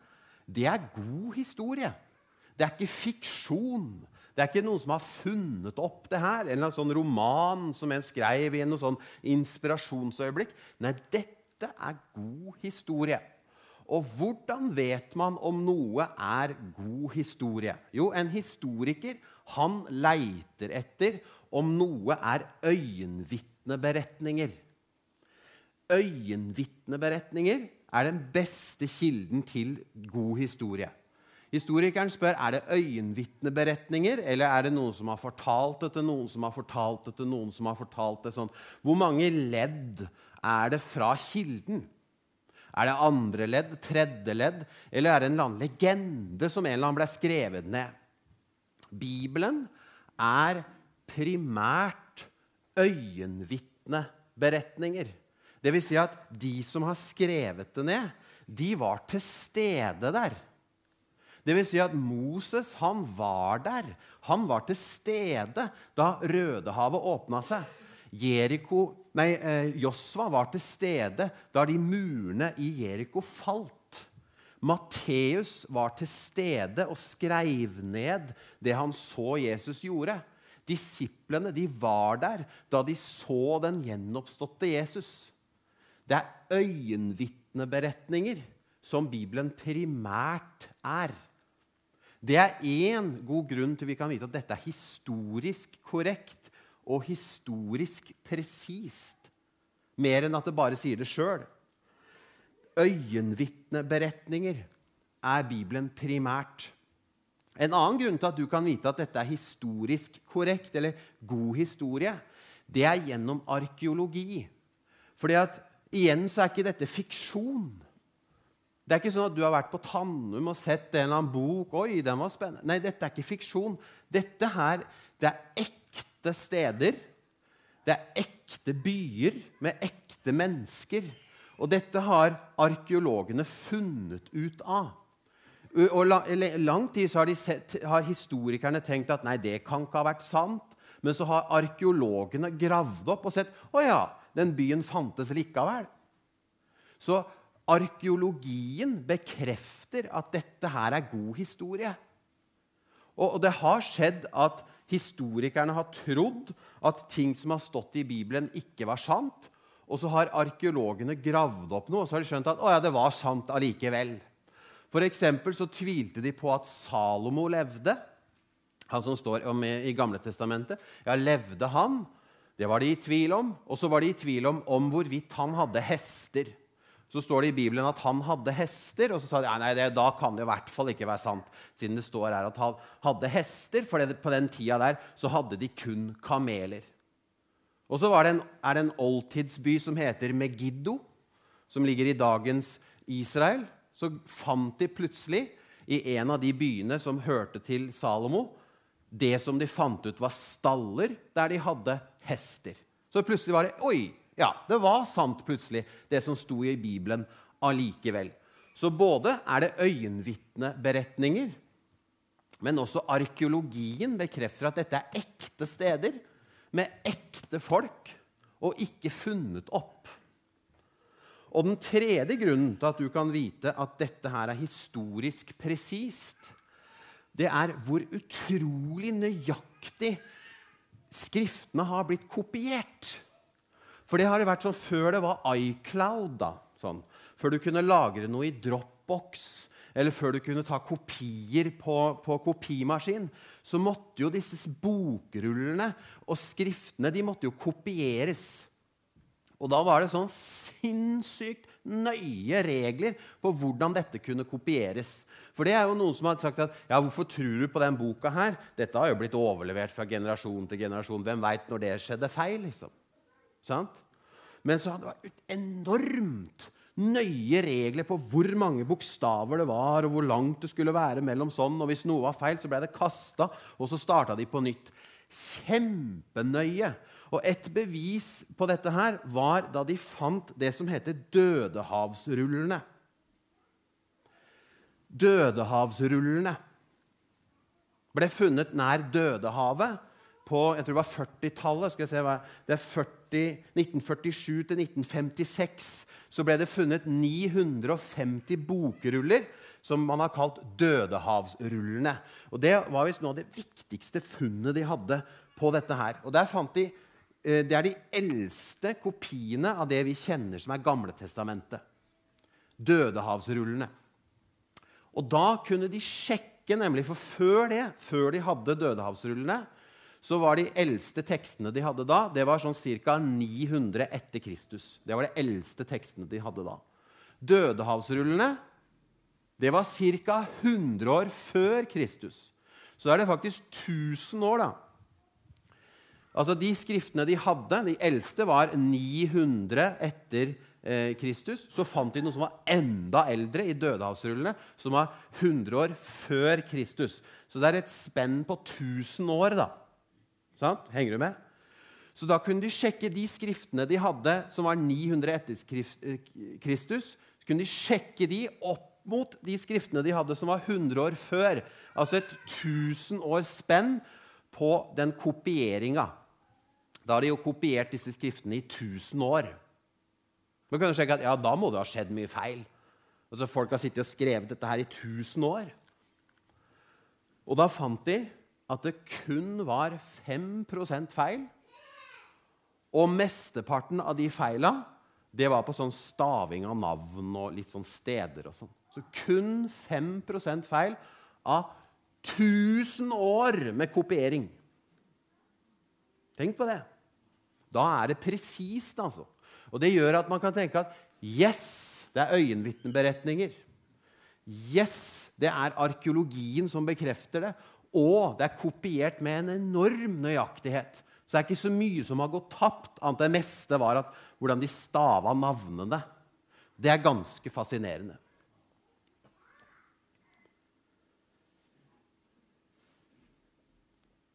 det 0.44 0.66
er 0.68 0.90
god 0.92 1.35
historie. 1.35 1.94
Det 2.59 2.66
er 2.66 2.76
ikke 2.76 2.92
fiksjon. 2.92 4.06
Det 4.40 4.47
er 4.47 4.54
ikke 4.54 4.64
noen 4.64 4.80
som 4.80 4.94
har 4.94 5.02
funnet 5.04 5.80
opp 5.85 6.06
det 6.09 6.16
her. 6.16 6.47
Eller 6.49 6.70
en 6.70 6.73
sånn 6.73 6.94
roman 6.97 7.75
som 7.76 7.92
en 7.92 8.00
skrev 8.00 8.54
i 8.56 8.62
en 8.64 8.73
sånn 8.80 8.97
inspirasjonsøyeblikk. 9.28 10.54
Nei, 10.80 10.94
dette 11.12 11.68
er 11.68 11.99
god 12.16 12.54
historie. 12.64 13.18
Og 13.92 14.06
hvordan 14.16 14.70
vet 14.73 15.12
man 15.20 15.37
om 15.44 15.59
noe 15.66 16.06
er 16.16 16.54
god 16.73 17.12
historie? 17.18 17.75
Jo, 17.92 18.06
en 18.16 18.32
historiker 18.32 19.18
han 19.59 19.82
leiter 19.92 20.73
etter 20.73 21.20
om 21.52 21.76
noe 21.76 22.16
er 22.16 22.47
øyenvitneberetninger. 22.64 24.54
Øyenvitneberetninger 25.92 27.68
er 27.92 28.09
den 28.09 28.25
beste 28.32 28.88
kilden 28.88 29.44
til 29.44 29.85
god 30.09 30.40
historie. 30.40 30.88
Historikeren 31.50 32.07
spør 32.12 32.37
er 32.38 32.50
det 32.54 32.61
øyenvitneberetninger, 32.71 34.21
eller 34.23 34.47
er 34.47 34.62
det 34.66 34.73
noen 34.75 34.92
som 34.95 35.09
har 35.11 35.19
fortalt 35.19 35.80
det 35.83 35.92
til 35.97 36.04
noen 36.07 36.28
som 36.30 36.42
har 36.47 36.52
fortalt 36.54 37.04
det 37.09 37.14
til 37.19 37.26
noen 37.30 37.50
som 37.54 37.66
har 37.66 37.76
fortalt 37.78 38.25
det 38.28 38.33
sånn. 38.37 38.50
Hvor 38.87 38.97
mange 38.99 39.30
ledd 39.35 40.09
er 40.47 40.71
det 40.71 40.80
fra 40.85 41.16
kilden? 41.19 41.83
Er 42.71 42.87
det 42.87 43.02
andre 43.02 43.47
ledd, 43.50 43.83
tredje 43.83 44.35
ledd, 44.37 44.62
eller 44.95 45.11
er 45.11 45.19
det 45.19 45.26
en 45.26 45.35
eller 45.35 45.47
annen 45.49 45.62
legende 45.64 46.47
som 46.52 46.66
en 46.66 46.73
eller 46.76 46.87
annen 46.87 47.00
ble 47.00 47.09
skrevet 47.11 47.66
ned? 47.66 47.90
Bibelen 48.90 49.69
er 50.14 50.62
primært 51.11 52.30
øyenvitneberetninger. 52.78 55.09
Vil 55.66 55.83
si 55.83 55.97
at 55.99 56.14
de 56.30 56.62
som 56.64 56.83
har 56.87 56.95
skrevet 56.99 57.75
det 57.75 57.85
ned, 57.90 58.11
de 58.47 58.75
var 58.78 58.99
til 59.11 59.21
stede 59.23 60.12
der. 60.14 60.50
Det 61.47 61.56
vil 61.56 61.66
si 61.66 61.80
at 61.82 61.94
Moses 61.97 62.75
han 62.80 63.04
var 63.16 63.62
der. 63.64 63.88
Han 64.28 64.47
var 64.49 64.66
til 64.68 64.78
stede 64.78 65.68
da 65.97 66.09
Rødehavet 66.20 67.06
åpna 67.14 67.40
seg. 67.44 67.64
Jericho, 68.11 68.88
nei, 69.14 69.32
eh, 69.38 69.76
Josva 69.78 70.26
var 70.32 70.50
til 70.50 70.62
stede 70.62 71.28
da 71.54 71.64
de 71.66 71.78
murene 71.78 72.50
i 72.59 72.73
Jeriko 72.82 73.23
falt. 73.23 73.76
Matteus 74.61 75.62
var 75.73 75.94
til 75.97 76.11
stede 76.11 76.85
og 76.90 76.99
skrev 77.00 77.80
ned 77.80 78.35
det 78.61 78.76
han 78.76 78.92
så 78.92 79.38
Jesus 79.40 79.80
gjorde. 79.87 80.18
Disiplene 80.68 81.52
de 81.54 81.64
var 81.80 82.20
der 82.20 82.44
da 82.70 82.82
de 82.85 82.94
så 82.99 83.59
den 83.64 83.80
gjenoppståtte 83.87 84.68
Jesus. 84.68 85.30
Det 86.04 86.18
er 86.18 86.59
øyenvitneberetninger 86.61 88.42
som 88.82 89.09
Bibelen 89.09 89.50
primært 89.54 90.68
er. 90.85 91.14
Det 92.21 92.37
er 92.37 92.59
én 92.61 93.15
god 93.25 93.47
grunn 93.49 93.77
til 93.81 93.89
vi 93.89 93.97
kan 93.97 94.11
vite 94.12 94.27
at 94.29 94.35
dette 94.35 94.53
er 94.53 94.67
historisk 94.67 95.79
korrekt 95.89 96.50
og 96.85 97.07
historisk 97.09 98.12
presist. 98.27 99.31
Mer 100.00 100.27
enn 100.29 100.37
at 100.37 100.45
det 100.45 100.57
bare 100.57 100.77
sier 100.81 101.00
det 101.00 101.09
sjøl. 101.09 101.47
Øyenvitneberetninger 102.81 104.61
er 105.21 105.49
Bibelen 105.49 105.89
primært. 105.97 106.69
En 107.61 107.75
annen 107.77 107.99
grunn 108.00 108.21
til 108.21 108.29
at 108.29 108.39
du 108.39 108.47
kan 108.49 108.65
vite 108.65 108.89
at 108.89 109.00
dette 109.03 109.21
er 109.21 109.29
historisk 109.29 110.21
korrekt, 110.29 110.75
eller 110.77 110.97
god 111.27 111.57
historie, 111.57 112.15
det 112.71 112.87
er 112.87 113.03
gjennom 113.09 113.43
arkeologi. 113.49 114.47
Fordi 115.21 115.37
at 115.37 115.59
igjen 115.93 116.29
så 116.31 116.45
er 116.45 116.53
ikke 116.53 116.69
dette 116.69 116.89
fiksjon. 116.89 117.73
Det 118.90 118.97
er 118.97 119.04
ikke 119.04 119.12
sånn 119.14 119.28
at 119.30 119.35
du 119.37 119.44
har 119.44 119.52
vært 119.54 119.68
på 119.70 119.78
Tannum 119.85 120.49
og 120.50 120.56
sett 120.59 120.97
en 120.97 121.04
eller 121.04 121.20
annen 121.20 121.30
bok. 121.30 121.76
Oi, 121.78 122.00
den 122.02 122.18
var 122.18 122.32
spennende. 122.35 122.66
Nei, 122.66 122.80
dette 122.82 123.06
er 123.06 123.12
ikke 123.12 123.23
fiksjon. 123.23 123.76
Dette 124.11 124.49
her, 124.50 124.82
det 125.23 125.28
er 125.30 125.62
ekte 125.62 126.32
steder. 126.35 126.99
Det 127.87 127.94
er 127.94 128.25
ekte 128.25 128.75
byer 128.75 129.38
med 129.62 129.87
ekte 129.87 130.35
mennesker. 130.35 131.06
Og 131.62 131.70
dette 131.70 132.02
har 132.02 132.35
arkeologene 132.59 133.47
funnet 133.47 134.26
ut 134.35 134.66
av. 134.66 134.90
Og 135.94 136.11
lang 136.11 136.90
tid 136.90 137.14
har, 137.14 137.30
sett, 137.38 137.78
har, 137.87 138.02
historikerne 138.11 138.82
tenkt 138.82 139.14
at 139.14 139.23
nei, 139.23 139.38
det 139.38 139.61
kan 139.70 139.87
ikke 139.87 140.02
ha 140.02 140.09
vært 140.11 140.26
sant. 140.26 140.66
Men 140.99 141.14
så 141.14 141.30
har 141.30 141.47
arkeologene 141.62 142.50
gravd 142.59 143.14
opp 143.14 143.30
og 143.30 143.38
sett 143.38 143.54
å 143.70 143.87
ja, 143.87 144.00
den 144.35 144.50
byen 144.59 144.82
fantes 144.82 145.30
likevel. 145.30 145.87
Så 146.99 147.23
arkeologien 147.71 148.97
bekrefter 149.07 150.09
at 150.11 150.33
dette 150.35 150.71
her 150.71 150.97
er 150.97 151.09
god 151.11 151.39
historie. 151.39 151.93
Og, 153.21 153.37
det 153.43 153.53
har 153.61 153.85
skjedd 153.85 154.27
at 154.33 154.62
historikerne 154.91 155.75
har 155.77 155.91
trodd 155.95 156.53
at 156.87 157.05
ting 157.12 157.35
som 157.37 157.53
har 157.55 157.62
stått 157.62 157.99
i 158.00 158.07
Bibelen, 158.07 158.49
ikke 158.57 158.89
var 158.89 159.00
sant. 159.00 159.50
Og 159.91 160.00
så 160.00 160.11
har 160.12 160.33
arkeologene 160.39 161.19
gravd 161.19 161.73
opp 161.75 161.91
noe, 161.91 162.05
og 162.05 162.09
så 162.09 162.17
har 162.17 162.25
de 162.25 162.31
skjønt 162.31 162.50
at 162.50 162.62
å 162.62 162.71
ja, 162.73 162.81
det 162.83 162.93
var 162.95 163.12
sant 163.15 163.50
allikevel. 163.53 164.17
For 164.91 165.05
så 165.55 165.69
tvilte 165.71 166.23
de 166.23 166.33
på 166.35 166.50
at 166.50 166.67
Salomo 166.67 167.47
levde. 167.50 167.95
Han 168.91 169.05
som 169.07 169.19
står 169.19 169.45
om 169.50 169.62
i 169.62 169.93
Gamle 169.95 170.19
Testamentet. 170.23 170.81
Ja, 171.07 171.15
levde 171.15 171.69
han? 171.71 172.00
Det 172.59 172.67
var 172.69 172.83
de 172.83 172.91
i 172.91 172.99
tvil 172.99 173.35
om. 173.37 173.53
Og 173.71 173.79
så 173.79 173.91
var 173.91 174.03
de 174.03 174.11
i 174.11 174.17
tvil 174.19 174.49
om, 174.50 174.59
om 174.67 174.89
hvorvidt 174.91 175.33
han 175.39 175.55
hadde 175.59 175.85
hester. 175.87 176.50
Så 177.11 177.23
står 177.25 177.43
det 177.43 177.50
i 177.50 177.57
Bibelen 177.57 177.87
at 177.88 177.99
han 178.05 178.21
hadde 178.23 178.55
hester, 178.55 179.11
og 179.11 179.19
så 179.19 179.26
sa 179.26 179.40
de 179.43 179.50
nei, 179.59 179.73
det, 179.75 179.88
da 179.97 180.07
kan 180.14 180.37
det 180.37 180.45
i 180.45 180.50
hvert 180.50 180.71
fall 180.71 180.93
ikke 180.93 181.09
være 181.11 181.25
sant. 181.25 181.49
Siden 181.75 181.99
det 181.99 182.07
står 182.07 182.29
her 182.31 182.47
at 182.47 182.61
han 182.62 182.76
hadde 183.02 183.33
hester, 183.35 183.88
for 183.88 184.14
på 184.23 184.35
den 184.37 184.47
tida 184.52 184.79
der 184.79 185.00
så 185.19 185.33
hadde 185.33 185.59
de 185.59 185.71
kun 185.75 186.12
kameler. 186.23 186.87
Og 187.90 187.99
så 187.99 188.12
det 188.23 188.37
en, 188.37 188.45
er 188.62 188.76
det 188.76 188.85
en 188.87 188.95
oldtidsby 189.02 189.75
som 189.83 189.99
heter 189.99 190.31
Megiddo, 190.33 191.00
som 191.71 191.87
ligger 191.87 192.07
i 192.11 192.19
dagens 192.19 192.76
Israel 193.11 193.67
så 194.00 194.09
fant 194.29 194.79
de 194.81 194.88
plutselig 194.88 195.45
i 195.90 196.14
en 196.17 196.33
av 196.33 196.40
de 196.40 196.52
byene 196.57 196.97
som 197.02 197.21
hørte 197.21 197.61
til 197.64 197.90
Salomo, 197.93 198.47
det 199.11 199.35
som 199.43 199.59
de 199.59 199.69
fant 199.69 200.05
ut 200.07 200.23
var 200.23 200.33
staller 200.33 201.17
der 201.37 201.52
de 201.52 201.59
hadde 201.61 201.97
hester. 202.29 202.79
Så 203.11 203.25
plutselig 203.26 203.57
var 203.57 203.69
det 203.69 203.76
Oi! 203.85 204.09
Ja, 204.40 204.54
det 204.68 204.78
var 204.80 205.04
sant 205.09 205.42
plutselig, 205.44 205.85
det 206.09 206.23
som 206.25 206.37
sto 206.38 206.62
i 206.64 206.76
Bibelen 206.80 207.26
allikevel. 207.61 208.30
Så 208.73 208.88
både 208.88 209.35
er 209.44 209.66
det 209.66 209.75
øyenvitneberetninger, 209.85 211.50
men 212.64 212.80
også 212.80 213.02
arkeologien 213.09 214.16
bekrefter 214.20 214.70
at 214.70 214.80
dette 214.80 215.00
er 215.00 215.20
ekte 215.20 215.68
steder 215.68 216.16
med 216.76 217.04
ekte 217.09 217.61
folk 217.61 218.12
og 218.64 218.80
ikke 218.80 219.12
funnet 219.12 219.68
opp. 219.76 220.09
Og 221.50 221.66
den 221.66 221.78
tredje 221.82 222.37
grunnen 222.38 222.76
til 222.78 222.88
at 222.88 223.00
du 223.00 223.09
kan 223.12 223.32
vite 223.35 223.73
at 223.75 223.97
dette 224.00 224.30
her 224.30 224.52
er 224.52 224.61
historisk 224.61 225.52
presist, 225.59 226.38
det 227.37 227.49
er 227.49 227.73
hvor 227.85 228.04
utrolig 228.14 229.12
nøyaktig 229.16 230.14
skriftene 231.11 231.87
har 231.87 232.06
blitt 232.06 232.28
kopiert. 232.30 233.16
For 234.11 234.19
det 234.19 234.26
har 234.26 234.43
det 234.43 234.49
vært 234.49 234.67
sånn 234.67 234.75
før 234.75 235.14
det 235.14 235.23
var 235.23 235.45
iCloud. 235.55 236.35
da, 236.40 236.55
sånn. 236.83 237.02
før 237.38 237.55
du 237.55 237.61
kunne 237.62 237.87
lagre 237.87 238.26
noe 238.26 238.49
i 238.49 238.57
Dropbox, 238.59 239.69
eller 239.95 240.14
før 240.14 240.35
du 240.35 240.40
kunne 240.43 240.67
ta 240.67 240.81
kopier 240.83 241.71
på, 241.79 241.97
på 242.25 242.38
kopimaskin, 242.43 243.29
så 243.62 243.79
måtte 243.79 244.23
jo 244.23 244.31
disse 244.31 244.71
bokrullene 244.83 245.93
og 246.26 246.38
skriftene 246.38 247.11
de 247.14 247.25
måtte 247.26 247.47
jo 247.47 247.55
kopieres. 247.55 248.67
Og 249.61 249.71
da 249.71 249.81
var 249.85 250.00
det 250.00 250.12
sånn 250.12 250.31
sinnssykt 250.31 251.67
nøye 251.85 252.61
regler 252.64 253.17
på 253.43 253.52
hvordan 253.57 253.95
dette 253.97 254.21
kunne 254.23 254.47
kopieres. 254.49 255.21
For 255.57 255.69
det 255.69 255.75
er 255.76 255.88
jo 255.88 255.99
noen 255.99 256.17
som 256.17 256.31
har 256.31 256.38
sagt 256.40 256.62
at 256.64 256.73
ja, 256.88 256.99
hvorfor 256.99 257.29
tror 257.29 257.61
du 257.61 257.67
på 257.69 257.83
den 257.83 257.99
boka 257.99 258.33
her? 258.33 258.57
Dette 258.79 258.99
har 258.99 259.11
jo 259.11 259.19
blitt 259.21 259.37
overlevert 259.37 259.93
fra 259.93 260.07
generasjon 260.09 260.69
til 260.71 260.81
generasjon. 260.87 261.25
Hvem 261.26 261.45
veit 261.45 261.69
når 261.69 261.85
det 261.85 261.95
skjedde 262.05 262.33
feil? 262.33 262.62
liksom? 262.64 262.93
Sant? 263.67 264.02
Men 264.67 264.81
så 264.81 264.93
hadde 264.93 265.09
det 265.09 265.31
vært 265.31 265.43
enormt 265.57 266.69
nøye 267.00 267.62
regler 267.64 268.05
på 268.05 268.19
hvor 268.31 268.49
mange 268.61 268.85
bokstaver 268.88 269.62
det 269.62 269.69
var, 269.71 270.05
og 270.05 270.14
hvor 270.14 270.26
langt 270.26 270.64
det 270.64 270.73
skulle 270.73 270.95
være 270.95 271.25
mellom 271.25 271.52
sånn. 271.52 271.79
Og 271.81 271.88
hvis 271.90 272.05
noe 272.09 272.26
var 272.26 272.37
feil, 272.37 272.59
så 272.61 272.69
ble 272.71 272.83
det 272.85 272.93
kasta, 272.95 273.49
og 273.79 273.90
så 273.90 274.00
starta 274.00 274.37
de 274.37 274.47
på 274.49 274.62
nytt. 274.64 274.93
Kjempenøye. 275.31 276.93
Og 277.31 277.45
et 277.47 277.69
bevis 277.73 278.43
på 278.59 278.67
dette 278.69 278.90
her 278.93 279.21
var 279.31 279.69
da 279.73 279.85
de 279.87 279.95
fant 280.00 280.50
det 280.59 280.73
som 280.75 280.88
heter 280.90 281.14
Dødehavsrullene. 281.33 282.81
Dødehavsrullene 285.11 286.57
ble 288.14 288.29
funnet 288.31 288.75
nær 288.75 289.02
Dødehavet 289.14 290.10
på 290.50 290.64
jeg 290.75 290.85
tror 290.85 290.97
det 290.97 291.00
var 291.00 291.12
40-tallet. 291.14 291.95
skal 291.95 292.04
jeg 292.04 292.12
se 292.12 292.25
hva, 292.26 292.38
Det 292.66 292.75
er 292.75 292.83
40, 292.83 293.47
1947 293.78 294.66
til 294.66 294.83
1956 294.83 295.90
så 296.30 296.47
ble 296.47 296.54
det 296.61 296.71
funnet 296.71 297.09
950 297.11 298.62
bokruller 298.62 299.49
som 299.83 300.02
man 300.07 300.23
har 300.23 300.30
kalt 300.35 300.61
Dødehavsrullene. 300.78 302.14
Og 302.54 302.61
Det 302.62 302.76
var 302.87 303.09
visst 303.09 303.23
noe 303.25 303.35
av 303.35 303.40
det 303.40 303.49
viktigste 303.57 304.23
funnet 304.23 304.76
de 304.76 304.87
hadde 304.87 305.21
på 305.59 305.73
dette 305.75 305.97
her. 305.97 306.21
Og 306.23 306.33
der 306.33 306.47
fant 306.47 306.75
de, 306.75 306.87
eh, 307.45 307.62
Det 307.64 307.73
er 307.73 307.83
de 307.83 307.97
eldste 308.12 308.95
kopiene 309.02 309.75
av 309.75 309.88
det 309.88 310.04
vi 310.04 310.14
kjenner 310.14 310.61
som 310.61 310.73
er 310.73 310.85
Gamletestamentet. 310.85 311.80
Dødehavsrullene. 312.78 313.88
Og 315.16 315.28
da 315.28 315.57
kunne 315.66 315.88
de 315.90 315.99
sjekke, 315.99 316.76
nemlig, 316.78 317.04
for 317.04 317.14
før 317.14 317.69
det, 317.69 317.92
før 317.99 318.30
de 318.30 318.38
hadde 318.38 318.78
Dødehavsrullene, 318.78 319.66
så 320.21 320.37
var 320.41 320.59
de 320.59 320.69
eldste 320.77 321.25
tekstene 321.25 321.73
de 321.73 321.83
hadde 321.85 322.05
da, 322.09 322.27
det 322.33 322.45
var 322.49 322.61
sånn 322.61 322.77
ca. 323.05 323.17
900 323.19 324.11
etter 324.12 324.43
Kristus. 324.45 324.99
Det 325.05 325.17
var 325.17 325.27
de 325.27 325.41
eldste 325.41 325.87
tekstene 325.89 326.29
de 326.29 326.43
hadde 326.45 326.65
da. 326.67 326.77
Dødehavsrullene 327.41 328.50
det 329.61 329.73
var 329.73 329.85
ca. 329.85 330.39
100 330.62 331.11
år 331.12 331.29
før 331.33 331.85
Kristus. 331.89 332.50
Så 332.97 333.09
da 333.09 333.15
er 333.15 333.23
det 333.23 333.29
faktisk 333.29 333.65
1000 333.73 334.45
år, 334.45 334.62
da. 334.65 334.71
Altså 336.31 336.55
De 336.55 336.71
skriftene 336.77 337.27
de 337.27 337.37
hadde, 337.37 337.85
de 337.89 337.97
eldste, 338.00 338.47
var 338.47 338.73
900 338.77 339.97
etter 340.05 340.55
eh, 340.85 341.12
Kristus. 341.21 341.67
Så 341.73 341.85
fant 341.89 342.12
de 342.15 342.23
noe 342.23 342.33
som 342.33 342.47
var 342.47 342.61
enda 342.69 343.27
eldre 343.33 343.67
i 343.69 343.77
dødehavsrullene, 343.77 344.55
som 344.81 344.97
var 344.97 345.12
100 345.41 345.77
år 345.81 345.97
før 345.99 346.65
Kristus. 346.69 347.19
Så 347.50 347.61
det 347.61 347.69
er 347.69 347.81
et 347.81 347.93
spenn 347.93 348.43
på 348.49 348.57
1000 348.62 349.33
år. 349.35 349.59
da. 349.59 349.71
Sant? 350.61 350.90
Henger 350.93 351.17
du 351.17 351.23
med? 351.23 351.38
Så 352.17 352.26
da 352.29 352.37
kunne 352.43 352.61
de 352.61 352.71
sjekke 352.73 353.09
de 353.12 353.25
skriftene 353.31 353.87
de 353.88 353.97
hadde, 354.00 354.35
som 354.52 354.67
var 354.69 354.76
900 354.76 355.33
etter 355.38 355.57
eh, 356.05 356.19
Kristus. 356.61 357.14
Så 357.40 357.49
kunne 357.49 357.64
de 357.64 357.71
sjekke 357.71 358.29
de 358.29 358.45
opp 358.61 358.88
mot 359.09 359.33
de 359.47 359.57
skriftene 359.59 360.02
de 360.05 360.12
hadde, 360.12 360.37
som 360.37 360.50
var 360.52 360.61
100 360.67 361.00
år 361.00 361.17
før. 361.19 361.62
Altså 361.97 362.21
et 362.21 362.35
1000 362.61 363.23
års 363.25 363.55
spenn 363.62 363.99
på 364.52 364.73
den 364.99 365.14
kopieringa. 365.17 366.11
Da 367.07 367.17
har 367.17 367.25
de 367.25 367.31
jo 367.31 367.40
kopiert 367.40 367.95
disse 367.95 368.12
skriftene 368.14 368.59
i 368.59 368.64
1000 368.66 369.25
år. 369.25 369.49
Kan 370.70 370.92
du 370.92 370.94
sjekke 370.94 371.16
at 371.16 371.25
ja, 371.25 371.33
da 371.40 371.55
må 371.59 371.73
det 371.73 371.81
ha 371.81 371.88
skjedd 371.88 372.12
mye 372.14 372.31
feil. 372.31 372.61
Altså 373.31 373.49
Folk 373.51 373.73
har 373.73 373.81
sittet 373.81 374.05
og 374.05 374.11
skrevet 374.11 374.51
dette 374.51 374.68
her 374.68 374.83
i 374.83 374.87
1000 374.87 375.46
år. 375.46 375.73
Og 377.49 377.59
da 377.59 377.66
fant 377.73 378.05
de 378.07 378.20
at 378.70 378.87
det 378.87 378.94
kun 379.24 379.64
var 379.66 379.96
5% 380.26 381.14
feil. 381.14 381.44
Og 382.94 383.11
mesteparten 383.11 384.02
av 384.02 384.16
de 384.18 384.28
feila 384.33 384.74
det 385.30 385.46
var 385.50 385.62
på 385.62 385.74
sånn 385.74 385.92
staving 385.94 386.64
av 386.66 386.74
navn 386.78 387.37
og 387.38 387.54
litt 387.54 387.70
sånn 387.70 387.87
steder. 387.87 388.48
og 388.50 388.54
sånn. 388.54 388.70
Så 388.90 389.02
kun 389.22 389.68
5% 389.70 390.66
feil 390.66 390.96
av 391.46 391.70
1000 392.26 393.12
år 393.14 393.70
med 393.72 393.92
kopiering. 393.94 394.48
Tenk 396.37 396.56
på 396.59 396.66
det. 396.66 396.80
Da 397.70 397.85
er 398.00 398.11
det 398.11 398.22
presist, 398.22 398.98
altså. 398.98 399.26
Og 399.70 399.78
det 399.78 399.92
gjør 399.92 400.18
at 400.18 400.30
man 400.30 400.42
kan 400.42 400.54
tenke 400.54 400.83
at 400.83 400.96
yes, 401.22 402.09
det 402.11 402.24
er 402.24 402.40
øyenvitneberetninger. 402.40 403.54
Yes, 404.74 405.30
det 405.38 405.50
er 405.52 405.76
arkeologien 405.78 406.66
som 406.68 406.87
bekrefter 406.88 407.46
det. 407.46 407.52
Og 407.96 408.38
det 408.38 408.46
er 408.46 408.59
kopiert 408.61 409.20
med 409.24 409.44
en 409.44 409.55
enorm 409.57 410.20
nøyaktighet. 410.22 411.03
Så 411.26 411.35
det 411.37 411.40
er 411.40 411.46
ikke 411.48 411.62
så 411.62 411.72
mye 411.74 412.05
som 412.07 412.22
har 412.22 412.31
gått 412.31 412.50
tapt. 412.55 412.96
annet 413.03 413.22
Det 413.22 413.31
meste 413.35 413.79
var 413.79 414.03
at 414.03 414.14
hvordan 414.38 414.62
de 414.62 414.70
stava 414.70 415.35
navnene. 415.37 416.00
Det 416.81 416.90
er 416.90 417.03
ganske 417.03 417.53
fascinerende. 417.53 418.16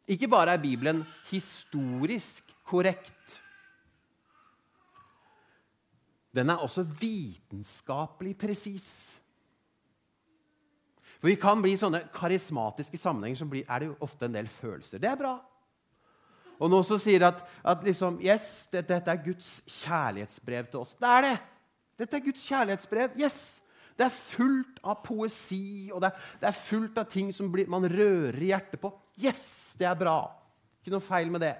Ikke 0.05 0.29
bare 0.29 0.53
er 0.53 0.61
Bibelen 0.61 1.01
historisk 1.31 2.51
korrekt. 2.67 3.39
Den 6.35 6.51
er 6.51 6.61
også 6.61 6.83
vitenskapelig 6.83 8.35
presis. 8.37 9.15
For 11.25 11.31
vi 11.33 11.39
kan 11.41 11.57
bli 11.57 11.71
sånne 11.73 12.03
karismatiske 12.13 12.99
sammenhenger, 13.01 13.39
som 13.39 13.53
er 13.57 13.79
det 13.81 13.87
jo 13.87 13.95
ofte 14.05 14.27
en 14.27 14.35
del 14.35 14.45
følelser. 14.45 14.99
Det 15.01 15.07
er 15.09 15.17
bra. 15.17 15.31
Og 16.59 16.69
noen 16.69 16.85
som 16.85 16.99
sier 17.01 17.25
at, 17.25 17.39
at 17.65 17.81
liksom, 17.81 18.19
yes, 18.21 18.67
dette, 18.69 18.91
dette 18.91 19.09
er 19.09 19.23
Guds 19.25 19.47
kjærlighetsbrev 19.65 20.69
til 20.69 20.83
oss. 20.83 20.93
Det 21.01 21.09
er 21.09 21.25
det! 21.25 21.33
Dette 22.03 22.19
er 22.19 22.23
Guds 22.27 22.45
kjærlighetsbrev. 22.45 23.17
Yes! 23.17 23.39
Det 23.97 24.05
er 24.05 24.13
fullt 24.13 24.77
av 24.85 25.01
poesi, 25.01 25.89
og 25.89 26.05
det 26.05 26.11
er, 26.11 26.29
det 26.43 26.51
er 26.51 26.59
fullt 26.59 27.01
av 27.01 27.09
ting 27.09 27.33
som 27.33 27.49
blir, 27.49 27.73
man 27.73 27.89
rører 27.89 28.45
hjertet 28.45 28.85
på. 28.85 28.93
Yes! 29.17 29.47
Det 29.81 29.89
er 29.89 29.97
bra. 29.97 30.19
Ikke 30.83 30.93
noe 30.93 31.09
feil 31.09 31.33
med 31.33 31.41
det. 31.47 31.55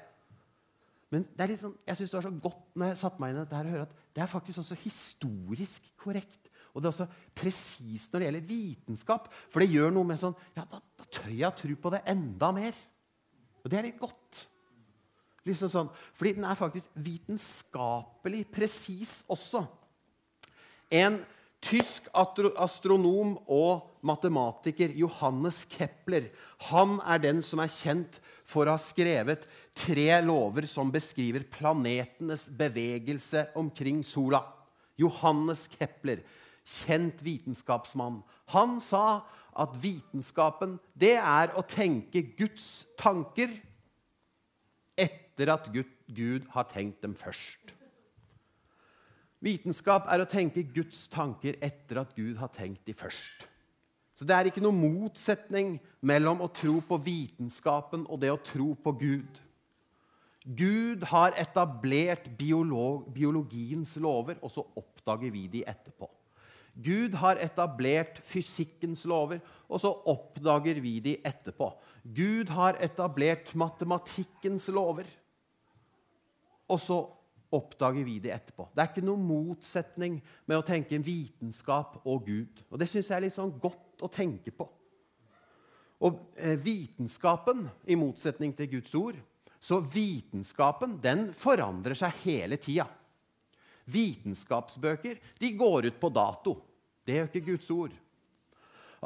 Men 1.10 1.26
det 1.34 1.56
sånn, 1.58 1.74
jeg 1.90 2.04
synes 2.04 2.14
det 2.14 2.22
var 2.22 2.30
så 2.30 2.36
godt 2.52 2.66
når 2.78 2.94
jeg 2.94 3.02
satte 3.02 3.26
meg 3.26 3.34
inn 3.34 3.42
i 3.42 3.48
dette 3.48 3.64
her, 3.64 3.66
å 3.66 3.80
høre 3.80 3.90
at 3.90 4.02
det 4.14 4.28
er 4.30 4.36
faktisk 4.38 4.62
også 4.62 4.78
historisk 4.86 5.90
korrekt. 6.06 6.45
Og 6.76 6.84
det 6.84 6.90
er 6.90 6.92
også 6.92 7.08
presist 7.38 8.12
når 8.12 8.22
det 8.22 8.28
gjelder 8.28 8.50
vitenskap. 8.50 9.30
For 9.48 9.64
det 9.64 9.72
gjør 9.72 9.96
noe 9.96 10.10
med 10.12 10.20
sånn 10.20 10.36
Ja, 10.58 10.68
da, 10.68 10.82
da 10.84 11.08
tør 11.08 11.32
jeg 11.32 11.60
tro 11.62 11.78
på 11.86 11.94
det 11.96 12.04
enda 12.12 12.52
mer. 12.56 12.76
Og 13.64 13.72
det 13.72 13.80
er 13.80 13.88
litt 13.88 14.02
godt. 14.02 14.44
Liksom 15.46 15.70
sånn, 15.70 15.90
fordi 16.18 16.36
den 16.40 16.46
er 16.50 16.58
faktisk 16.58 16.90
vitenskapelig 17.06 18.44
presis 18.54 19.20
også. 19.32 19.62
En 20.94 21.20
tysk 21.66 22.10
astronom 22.14 23.36
og 23.50 23.86
matematiker, 24.06 24.92
Johannes 24.98 25.64
Kepler, 25.70 26.30
han 26.70 27.00
er 27.06 27.22
den 27.24 27.42
som 27.46 27.62
er 27.62 27.72
kjent 27.74 28.20
for 28.46 28.66
å 28.66 28.76
ha 28.76 28.82
skrevet 28.82 29.46
tre 29.78 30.10
lover 30.26 30.68
som 30.70 30.92
beskriver 30.94 31.46
planetenes 31.50 32.48
bevegelse 32.54 33.48
omkring 33.58 34.04
sola. 34.06 34.44
Johannes 34.98 35.66
Kepler 35.72 36.22
kjent 36.66 37.22
vitenskapsmann. 37.24 38.22
Han 38.54 38.80
sa 38.82 39.26
at 39.56 39.78
vitenskapen, 39.80 40.80
det 40.94 41.16
er 41.22 41.54
å 41.56 41.64
tenke 41.64 42.26
Guds 42.36 42.86
tanker 43.00 43.54
etter 44.98 45.52
at 45.52 45.70
Gud, 45.72 46.46
har 46.54 46.68
tenkt 46.70 47.02
dem 47.04 47.16
først. 47.18 47.74
Vitenskap 49.44 50.08
er 50.10 50.22
å 50.22 50.30
tenke 50.30 50.64
Guds 50.64 51.08
tanker 51.12 51.58
etter 51.64 52.00
at 52.02 52.14
Gud 52.18 52.38
har 52.40 52.52
tenkt 52.54 52.86
de 52.88 52.96
først. 52.98 53.46
Så 54.16 54.24
det 54.24 54.36
er 54.36 54.48
ikke 54.48 54.64
noen 54.64 54.80
motsetning 54.80 55.76
mellom 56.00 56.44
å 56.46 56.52
tro 56.56 56.78
på 56.88 57.00
vitenskapen 57.04 58.06
og 58.08 58.22
det 58.24 58.32
å 58.32 58.40
tro 58.40 58.72
på 58.80 58.94
Gud. 58.96 59.42
Gud 60.46 61.04
har 61.10 61.36
etablert 61.42 62.30
biolog, 62.38 63.10
biologiens 63.12 63.96
lover, 63.98 64.38
og 64.46 64.54
så 64.54 64.64
oppdager 64.78 65.34
vi 65.34 65.48
de 65.52 65.66
etterpå. 65.68 66.08
Gud 66.76 67.16
har 67.22 67.40
etablert 67.40 68.20
fysikkens 68.28 69.06
lover, 69.08 69.40
og 69.72 69.80
så 69.80 69.92
oppdager 70.12 70.82
vi 70.84 70.98
de 71.00 71.16
etterpå. 71.24 71.70
Gud 72.04 72.52
har 72.52 72.80
etablert 72.84 73.54
matematikkens 73.56 74.68
lover, 74.76 75.08
og 76.68 76.82
så 76.82 77.00
oppdager 77.56 78.04
vi 78.04 78.18
de 78.20 78.34
etterpå. 78.34 78.68
Det 78.74 78.84
er 78.84 78.90
ikke 78.92 79.06
noen 79.06 79.24
motsetning 79.24 80.18
med 80.50 80.60
å 80.60 80.66
tenke 80.66 81.00
vitenskap 81.00 82.02
og 82.04 82.26
Gud. 82.28 82.66
Og 82.70 82.82
Det 82.82 82.90
syns 82.92 83.12
jeg 83.12 83.18
er 83.18 83.26
litt 83.28 83.38
sånn 83.38 83.54
godt 83.62 84.04
å 84.04 84.12
tenke 84.12 84.52
på. 84.52 84.68
Og 86.04 86.20
eh, 86.36 86.58
vitenskapen, 86.60 87.70
i 87.88 87.96
motsetning 87.96 88.52
til 88.58 88.74
Guds 88.76 88.94
ord, 89.00 89.22
så 89.66 89.80
vitenskapen 89.80 91.00
den 91.02 91.30
forandrer 91.34 91.96
seg 91.98 92.20
hele 92.26 92.60
tida. 92.62 92.90
Vitenskapsbøker 93.86 95.20
de 95.40 95.52
går 95.58 95.92
ut 95.92 96.00
på 96.02 96.10
dato. 96.10 96.58
Det 97.06 97.20
gjør 97.20 97.30
ikke 97.30 97.46
Guds 97.52 97.72
ord. 97.72 97.94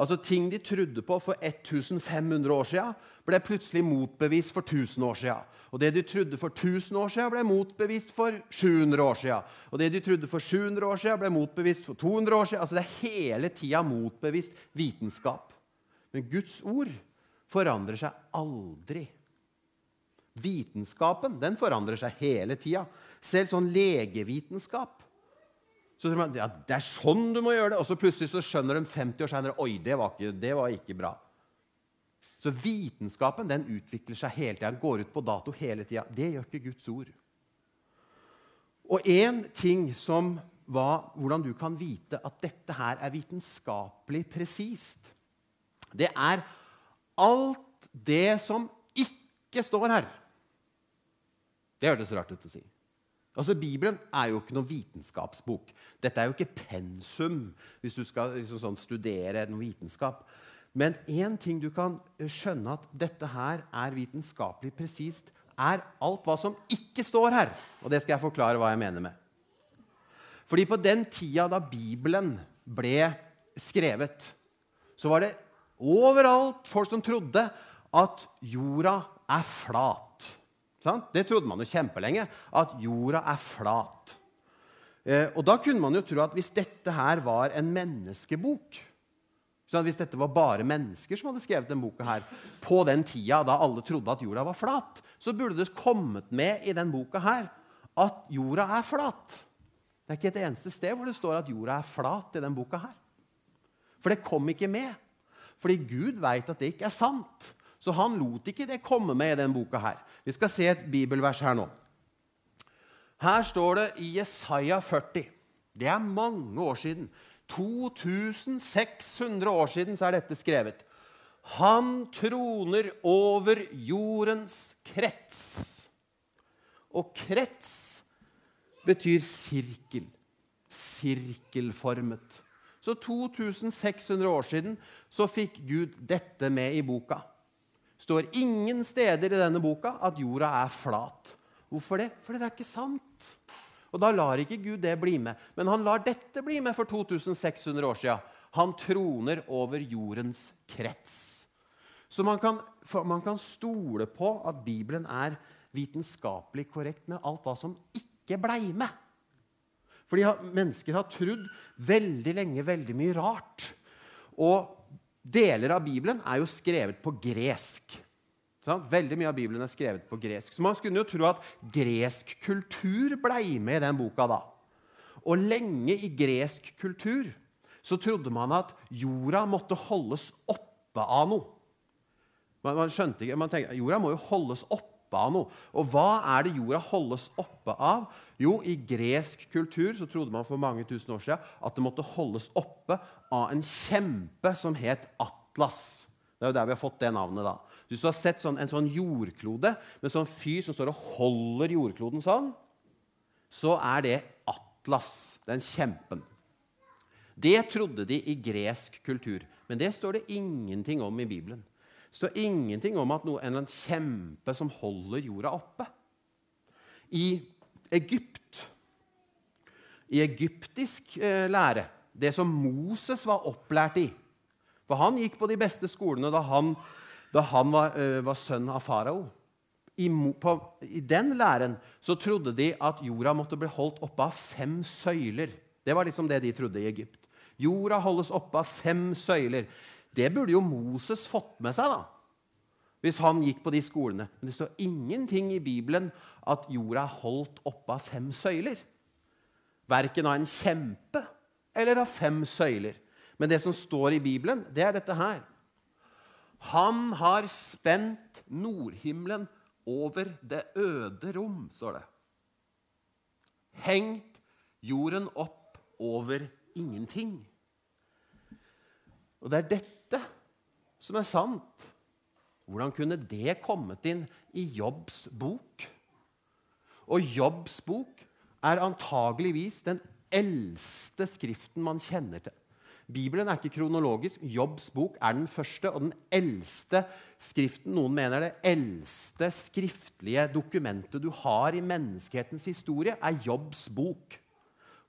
Altså 0.00 0.16
Ting 0.16 0.48
de 0.50 0.58
trodde 0.64 1.02
på 1.04 1.18
for 1.20 1.36
1500 1.44 2.54
år 2.54 2.64
siden, 2.64 2.94
ble 3.28 3.40
plutselig 3.44 3.82
motbevist 3.84 4.54
for 4.54 4.64
1000 4.64 5.04
år 5.04 5.18
siden. 5.20 5.50
Og 5.70 5.80
det 5.80 5.90
de 5.94 6.02
trodde 6.02 6.38
for 6.40 6.48
1000 6.48 6.96
år 6.98 7.12
siden, 7.12 7.30
ble 7.30 7.42
motbevist 7.44 8.14
for 8.16 8.40
700 8.48 9.04
år 9.04 9.14
siden. 9.20 9.52
Og 9.70 9.78
det 9.78 9.90
de 9.92 10.00
trodde 10.00 10.30
for 10.30 10.40
700 10.40 10.86
år 10.86 10.96
siden, 10.96 11.20
ble 11.20 11.30
motbevist 11.30 11.84
for 11.86 11.94
200 11.94 12.36
år 12.36 12.44
siden. 12.44 12.60
Altså 12.60 12.74
Det 12.74 12.84
er 12.84 12.98
hele 13.02 13.48
tida 13.48 13.82
motbevist 13.82 14.56
vitenskap. 14.72 15.52
Men 16.12 16.26
Guds 16.30 16.62
ord 16.64 16.90
forandrer 17.50 18.00
seg 18.00 18.16
aldri. 18.34 19.04
Vitenskapen 20.40 21.38
den 21.42 21.58
forandrer 21.60 21.98
seg 22.00 22.18
hele 22.22 22.56
tida. 22.56 22.86
Selv 23.20 23.52
sånn 23.52 23.68
legevitenskap. 23.74 25.02
Så 26.00 26.08
tror 26.08 26.16
man, 26.22 26.36
ja, 26.36 26.46
Det 26.48 26.78
er 26.78 26.84
sånn 26.84 27.34
du 27.36 27.42
må 27.44 27.52
gjøre 27.52 27.74
det. 27.74 27.80
Og 27.82 27.88
så 27.88 27.98
plutselig 28.00 28.30
så 28.32 28.40
skjønner 28.44 28.78
de 28.78 28.88
50 28.88 29.26
år 29.26 29.32
seinere 29.32 29.58
oi, 29.60 29.74
det 29.84 29.98
var, 30.00 30.14
ikke, 30.14 30.32
det 30.40 30.54
var 30.56 30.72
ikke 30.72 30.96
bra. 30.96 31.14
Så 32.40 32.52
vitenskapen 32.56 33.50
den 33.50 33.66
utvikler 33.68 34.16
seg 34.16 34.32
hele 34.38 34.56
tida. 34.56 34.72
Går 34.80 35.04
ut 35.04 35.12
på 35.12 35.24
dato 35.24 35.52
hele 35.58 35.84
tida. 35.84 36.06
Det 36.08 36.30
gjør 36.32 36.46
ikke 36.48 36.62
Guds 36.70 36.88
ord. 36.88 37.10
Og 38.90 39.04
én 39.06 39.44
ting 39.54 39.90
som 39.94 40.38
var 40.70 41.10
hvordan 41.18 41.44
du 41.44 41.52
kan 41.58 41.76
vite 41.78 42.18
at 42.24 42.40
dette 42.42 42.74
her 42.74 42.98
er 43.02 43.12
vitenskapelig 43.12 44.24
presist, 44.30 45.12
det 45.92 46.08
er 46.14 46.42
alt 47.20 47.88
det 47.92 48.38
som 48.40 48.68
ikke 48.94 49.62
står 49.66 49.88
her. 49.90 50.08
Det 51.80 51.90
hørtes 51.90 52.12
rart 52.14 52.30
ut 52.32 52.46
å 52.46 52.52
si. 52.52 52.62
Altså, 53.40 53.54
Bibelen 53.56 53.96
er 54.12 54.28
jo 54.28 54.42
ikke 54.42 54.52
noen 54.52 54.68
vitenskapsbok. 54.68 55.70
Dette 56.02 56.20
er 56.20 56.28
jo 56.28 56.34
ikke 56.36 56.66
pensum 56.68 57.46
hvis 57.80 57.96
du 57.96 58.02
skal 58.04 58.34
liksom 58.36 58.60
sånn, 58.60 58.76
studere 58.76 59.46
noe 59.48 59.62
vitenskap. 59.62 60.26
Men 60.76 60.94
én 61.08 61.38
ting 61.40 61.56
du 61.62 61.70
kan 61.72 61.96
skjønne 62.20 62.76
at 62.76 62.84
dette 62.92 63.30
her 63.32 63.64
er 63.64 63.96
vitenskapelig 63.96 64.74
presist, 64.76 65.32
er 65.56 65.80
alt 66.04 66.28
hva 66.28 66.36
som 66.40 66.54
ikke 66.72 67.04
står 67.04 67.32
her. 67.34 67.54
Og 67.80 67.88
det 67.92 68.02
skal 68.04 68.18
jeg 68.18 68.24
forklare 68.26 68.60
hva 68.60 68.74
jeg 68.74 68.82
mener 68.82 69.08
med. 69.08 69.16
Fordi 70.50 70.66
på 70.68 70.78
den 70.82 71.06
tida 71.08 71.46
da 71.48 71.62
Bibelen 71.62 72.34
ble 72.68 73.08
skrevet, 73.56 74.30
så 75.00 75.08
var 75.08 75.24
det 75.24 75.32
overalt 75.80 76.68
folk 76.68 76.90
som 76.92 77.00
trodde 77.04 77.46
at 77.96 78.24
jorda 78.44 78.98
er 79.30 79.48
flat. 79.48 80.28
Det 80.80 81.26
trodde 81.28 81.48
man 81.48 81.60
jo 81.60 81.68
kjempelenge, 81.68 82.24
at 82.26 82.76
jorda 82.80 83.20
er 83.28 83.40
flat. 83.40 84.14
Eh, 85.04 85.28
og 85.34 85.44
da 85.44 85.56
kunne 85.60 85.80
man 85.82 85.96
jo 85.96 86.04
tro 86.04 86.22
at 86.24 86.36
hvis 86.36 86.52
dette 86.56 86.92
her 86.92 87.22
var 87.24 87.54
en 87.56 87.68
menneskebok 87.72 88.86
Hvis 89.70 89.96
dette 89.96 90.18
var 90.18 90.28
bare 90.34 90.64
mennesker 90.66 91.16
som 91.16 91.28
hadde 91.30 91.44
skrevet 91.44 91.68
denne 91.70 91.84
boka 91.84 92.02
her, 92.02 92.24
på 92.60 92.80
den 92.84 93.04
tida 93.06 93.38
da 93.46 93.54
alle 93.62 93.84
trodde 93.86 94.10
at 94.10 94.24
jorda 94.24 94.42
var 94.48 94.56
flat, 94.58 94.98
så 95.14 95.30
burde 95.32 95.54
det 95.60 95.70
kommet 95.78 96.26
med 96.34 96.66
i 96.66 96.74
denne 96.74 96.90
boka 96.90 97.22
her 97.22 97.46
at 97.94 98.24
jorda 98.34 98.66
er 98.80 98.82
flat. 98.82 99.36
Det 100.02 100.16
er 100.16 100.18
ikke 100.18 100.32
et 100.32 100.40
eneste 100.42 100.72
sted 100.74 100.96
hvor 100.96 101.06
det 101.06 101.14
står 101.14 101.38
at 101.38 101.52
jorda 101.52 101.76
er 101.78 101.86
flat 101.86 102.34
i 102.34 102.42
denne 102.42 102.56
boka 102.56 102.80
her. 102.82 102.96
For 104.02 104.10
det 104.10 104.24
kom 104.26 104.48
ikke 104.50 104.66
med. 104.66 104.90
Fordi 105.62 105.76
Gud 105.86 106.18
veit 106.18 106.50
at 106.50 106.58
det 106.58 106.72
ikke 106.72 106.88
er 106.88 106.94
sant. 106.94 107.52
Så 107.80 107.94
han 107.96 108.18
lot 108.20 108.48
ikke 108.50 108.66
det 108.68 108.82
komme 108.84 109.14
med 109.16 109.32
i 109.32 109.38
denne 109.40 109.56
boka 109.56 109.80
her. 109.80 110.00
Vi 110.24 110.32
skal 110.36 110.52
se 110.52 110.66
et 110.68 110.84
bibelvers 110.92 111.40
her 111.40 111.56
nå. 111.56 111.64
Her 113.20 113.42
står 113.44 113.74
det 113.78 113.86
i 114.04 114.18
Jesaja 114.18 114.80
40. 114.84 115.24
Det 115.80 115.88
er 115.88 116.00
mange 116.00 116.60
år 116.60 116.76
siden. 116.76 117.08
2600 117.50 119.50
år 119.50 119.66
siden 119.72 119.96
så 119.96 120.06
er 120.06 120.18
dette 120.18 120.36
skrevet. 120.38 120.84
Han 121.56 122.06
troner 122.12 122.90
over 123.02 123.64
jordens 123.72 124.76
krets. 124.92 125.80
Og 126.92 127.14
krets 127.16 128.04
betyr 128.84 129.20
sirkel. 129.24 130.04
Sirkelformet. 130.68 132.42
Så 132.80 132.94
2600 132.94 134.28
år 134.28 134.42
siden 134.42 134.78
så 135.12 135.26
fikk 135.28 135.60
Gud 135.68 135.96
dette 136.08 136.48
med 136.52 136.76
i 136.76 136.84
boka 136.84 137.20
står 138.10 138.32
ingen 138.34 138.82
steder 138.82 139.30
i 139.30 139.38
denne 139.38 139.60
boka 139.62 139.94
at 140.02 140.18
jorda 140.18 140.48
er 140.64 140.72
flat. 140.74 141.36
Hvorfor 141.70 142.00
det? 142.02 142.08
Fordi 142.26 142.40
det 142.40 142.48
er 142.48 142.56
ikke 142.56 142.66
sant. 142.66 143.28
Og 143.94 144.02
Da 144.02 144.10
lar 144.10 144.40
ikke 144.42 144.58
Gud 144.58 144.82
det 144.82 144.96
bli 144.98 145.14
med. 145.22 145.38
Men 145.54 145.70
han 145.70 145.84
lar 145.86 146.02
dette 146.02 146.42
bli 146.42 146.58
med 146.62 146.74
for 146.74 146.90
2600 146.90 147.86
år 147.86 148.00
siden. 148.00 148.24
Han 148.58 148.74
troner 148.74 149.44
over 149.46 149.78
jordens 149.78 150.48
krets. 150.66 151.46
Så 152.10 152.26
man 152.26 152.40
kan, 152.42 152.58
man 153.06 153.22
kan 153.22 153.38
stole 153.38 154.08
på 154.10 154.40
at 154.42 154.64
Bibelen 154.64 155.06
er 155.06 155.38
vitenskapelig 155.70 156.66
korrekt 156.66 157.06
med 157.06 157.22
alt 157.22 157.46
hva 157.46 157.54
som 157.54 157.76
ikke 157.94 158.40
blei 158.42 158.72
med. 158.74 158.90
Fordi 160.10 160.26
mennesker 160.50 160.98
har 160.98 161.06
trodd 161.06 161.46
veldig 161.78 162.34
lenge 162.34 162.66
veldig 162.66 162.98
mye 162.98 163.14
rart. 163.14 163.68
Og 164.34 164.79
Deler 165.20 165.74
av 165.74 165.84
Bibelen 165.84 166.22
er 166.24 166.40
jo 166.40 166.48
skrevet 166.48 167.00
på 167.04 167.12
gresk. 167.20 167.98
Sant? 168.64 168.86
Veldig 168.92 169.18
mye 169.20 169.28
av 169.30 169.36
Bibelen 169.36 169.64
er 169.64 169.72
skrevet 169.72 170.06
på 170.08 170.18
gresk. 170.20 170.54
Så 170.54 170.64
man 170.64 170.76
skulle 170.76 171.00
jo 171.00 171.08
tro 171.08 171.28
at 171.28 171.44
gresk 171.72 172.32
kultur 172.44 173.16
blei 173.20 173.58
med 173.60 173.80
i 173.80 173.84
den 173.86 174.00
boka 174.00 174.26
da. 174.30 174.40
Og 175.24 175.40
lenge 175.40 175.96
i 175.96 176.10
gresk 176.16 176.72
kultur 176.80 177.28
så 177.84 177.96
trodde 178.00 178.32
man 178.32 178.52
at 178.52 178.74
jorda 178.92 179.46
måtte 179.48 179.76
holdes 179.88 180.30
oppe 180.48 181.04
av 181.04 181.28
noe. 181.30 181.48
Man, 182.60 182.76
man 182.76 182.92
skjønte 182.92 183.24
ikke, 183.24 183.38
man 183.40 183.48
tenkte, 183.52 183.76
Jorda 183.78 183.98
må 184.02 184.10
jo 184.12 184.20
holdes 184.28 184.66
oppe 184.68 184.89
av 185.18 185.32
noe. 185.34 185.48
Og 185.74 185.88
hva 185.92 186.20
er 186.36 186.46
det 186.46 186.56
jorda 186.56 186.80
holdes 186.90 187.28
oppe 187.40 187.74
av? 187.74 188.06
Jo, 188.40 188.58
i 188.64 188.76
gresk 188.76 189.42
kultur 189.52 189.92
så 189.98 190.08
trodde 190.08 190.32
man 190.32 190.46
for 190.48 190.60
mange 190.60 190.86
tusen 190.88 191.12
år 191.14 191.24
siden 191.24 191.42
at 191.60 191.76
det 191.76 191.84
måtte 191.84 192.06
holdes 192.14 192.48
oppe 192.56 192.96
av 193.30 193.50
en 193.52 193.64
kjempe 193.64 194.54
som 194.58 194.76
het 194.78 195.08
Atlas. 195.20 196.08
Det 196.38 196.46
er 196.48 196.54
jo 196.54 196.56
der 196.56 196.70
vi 196.70 196.76
har 196.76 196.80
fått 196.80 197.00
det 197.02 197.12
navnet. 197.12 197.44
da. 197.44 197.58
Hvis 197.90 198.00
du 198.00 198.08
har 198.08 198.16
sett 198.16 198.40
sånn, 198.40 198.58
en 198.62 198.70
sånn 198.70 198.88
jordklode 198.88 199.74
med 200.00 200.12
sånn 200.12 200.28
fyr 200.30 200.62
som 200.64 200.76
står 200.76 200.92
og 200.92 201.06
holder 201.18 201.74
jordkloden 201.74 202.22
sånn, 202.24 202.52
så 203.50 203.74
er 203.82 204.04
det 204.06 204.18
Atlas, 204.48 205.40
den 205.44 205.60
kjempen. 205.60 206.22
Det 207.40 207.58
trodde 207.72 208.06
de 208.08 208.20
i 208.30 208.36
gresk 208.38 209.00
kultur, 209.04 209.42
men 209.68 209.80
det 209.80 209.90
står 209.96 210.18
det 210.18 210.28
ingenting 210.32 211.02
om 211.02 211.20
i 211.20 211.28
Bibelen. 211.28 211.64
Det 212.10 212.18
står 212.18 212.38
ingenting 212.42 212.98
om 212.98 213.12
at 213.14 213.24
noe, 213.26 213.38
en 213.38 213.52
eller 213.52 213.62
annen 213.62 213.70
kjempe 213.70 214.54
som 214.56 214.70
holder 214.80 215.22
jorda 215.22 215.54
oppe. 215.54 215.86
I 217.14 217.38
Egypt, 217.94 218.64
i 220.10 220.22
egyptisk 220.22 221.16
eh, 221.22 221.46
lære 221.50 221.86
det 222.20 222.32
som 222.34 222.50
Moses 222.50 223.22
var 223.28 223.46
opplært 223.48 223.98
i. 224.02 224.08
For 224.90 224.98
han 224.98 225.18
gikk 225.20 225.38
på 225.38 225.48
de 225.50 225.58
beste 225.60 225.88
skolene 225.90 226.32
da 226.34 226.42
han, 226.44 226.74
da 227.34 227.44
han 227.52 227.70
var, 227.70 227.94
uh, 227.94 228.18
var, 228.26 228.38
sønn 228.38 228.66
av 228.70 228.82
farao. 228.82 229.22
I, 230.00 230.08
I, 230.08 231.00
den 231.04 231.34
læren 231.38 231.76
så 232.02 232.16
trodde 232.18 232.54
de 232.56 232.72
at 232.74 233.02
jorda 233.04 233.34
måtte 233.36 233.58
bli 233.60 233.68
holdt 233.70 234.00
oppe 234.02 234.26
av 234.26 234.34
fem 234.34 234.80
søyler. 234.86 235.52
Det 235.84 235.94
var 235.94 236.08
liksom 236.08 236.28
det 236.30 236.40
de 236.42 236.52
trodde 236.56 236.82
i 236.82 236.88
Egypt. 236.90 237.20
Jorda 237.60 238.00
holdes 238.00 238.32
oppe 238.32 238.62
av 238.62 238.68
fem 238.68 239.10
søyler. 239.14 239.68
Det 240.16 240.30
burde 240.34 240.54
jo 240.54 240.62
Moses 240.64 241.26
fått 241.30 241.58
med 241.62 241.74
seg, 241.76 241.92
da. 241.92 242.04
Hvis 243.00 243.20
han 243.22 243.40
gikk 243.44 243.62
på 243.64 243.72
de 243.72 243.80
skolene. 243.84 244.26
Men 244.40 244.50
det 244.50 244.56
står 244.56 244.74
ingenting 244.82 245.52
i 245.54 245.62
Bibelen 245.62 246.10
at 246.50 246.66
jorda 246.68 247.06
er 247.06 247.20
holdt 247.22 247.62
oppe 247.68 247.94
av 247.96 248.02
fem 248.04 248.28
søyler. 248.34 248.80
Verken 249.90 250.28
av 250.28 250.36
en 250.36 250.48
kjempe 250.48 251.22
eller 251.76 252.02
av 252.02 252.10
fem 252.10 252.42
søyler. 252.44 252.98
Men 253.40 253.48
det 253.48 253.62
som 253.62 253.72
står 253.72 254.18
i 254.18 254.22
Bibelen, 254.22 254.66
det 254.74 254.84
er 254.84 254.98
dette 254.98 255.16
her. 255.16 255.40
Han 256.74 257.14
har 257.16 257.46
spent 257.48 258.42
nordhimmelen 258.52 259.46
over 259.88 260.28
det 260.44 260.66
øde 260.76 261.32
rom, 261.32 261.70
står 261.72 261.96
det. 261.96 262.02
Hengt 263.80 264.42
jorden 264.84 265.30
opp 265.34 265.78
over 265.96 266.44
ingenting. 266.76 267.38
Og 269.40 269.48
det 269.48 269.62
er 269.62 269.70
dette 269.70 269.99
som 271.00 271.18
er 271.18 271.26
sant. 271.26 271.88
Hvordan 272.70 272.92
kunne 272.94 273.18
det 273.18 273.58
kommet 273.64 274.04
inn 274.06 274.26
i 274.54 274.66
Jobbs 274.76 275.24
bok? 275.32 275.88
Og 277.10 277.24
Jobbs 277.34 277.80
bok 277.82 278.22
er 278.62 278.82
antageligvis 278.84 279.80
den 279.88 279.98
eldste 280.30 281.26
skriften 281.26 281.82
man 281.82 281.98
kjenner 282.02 282.44
til. 282.44 282.54
Bibelen 283.10 283.48
er 283.50 283.58
ikke 283.58 283.80
kronologisk. 283.80 284.38
Jobbs 284.46 284.86
bok 284.94 285.16
er 285.18 285.34
den 285.34 285.48
første 285.50 285.90
og 285.90 286.04
den 286.04 286.12
eldste 286.30 287.02
skriften. 287.42 287.96
Noen 287.96 288.14
mener 288.14 288.44
det 288.44 288.52
eldste 288.70 289.50
skriftlige 289.54 290.46
dokumentet 290.54 291.22
du 291.22 291.30
har 291.42 291.74
i 291.74 291.82
menneskehetens 291.82 292.68
historie, 292.70 293.16
er 293.18 293.42
Jobbs 293.42 293.88
bok. 293.90 294.38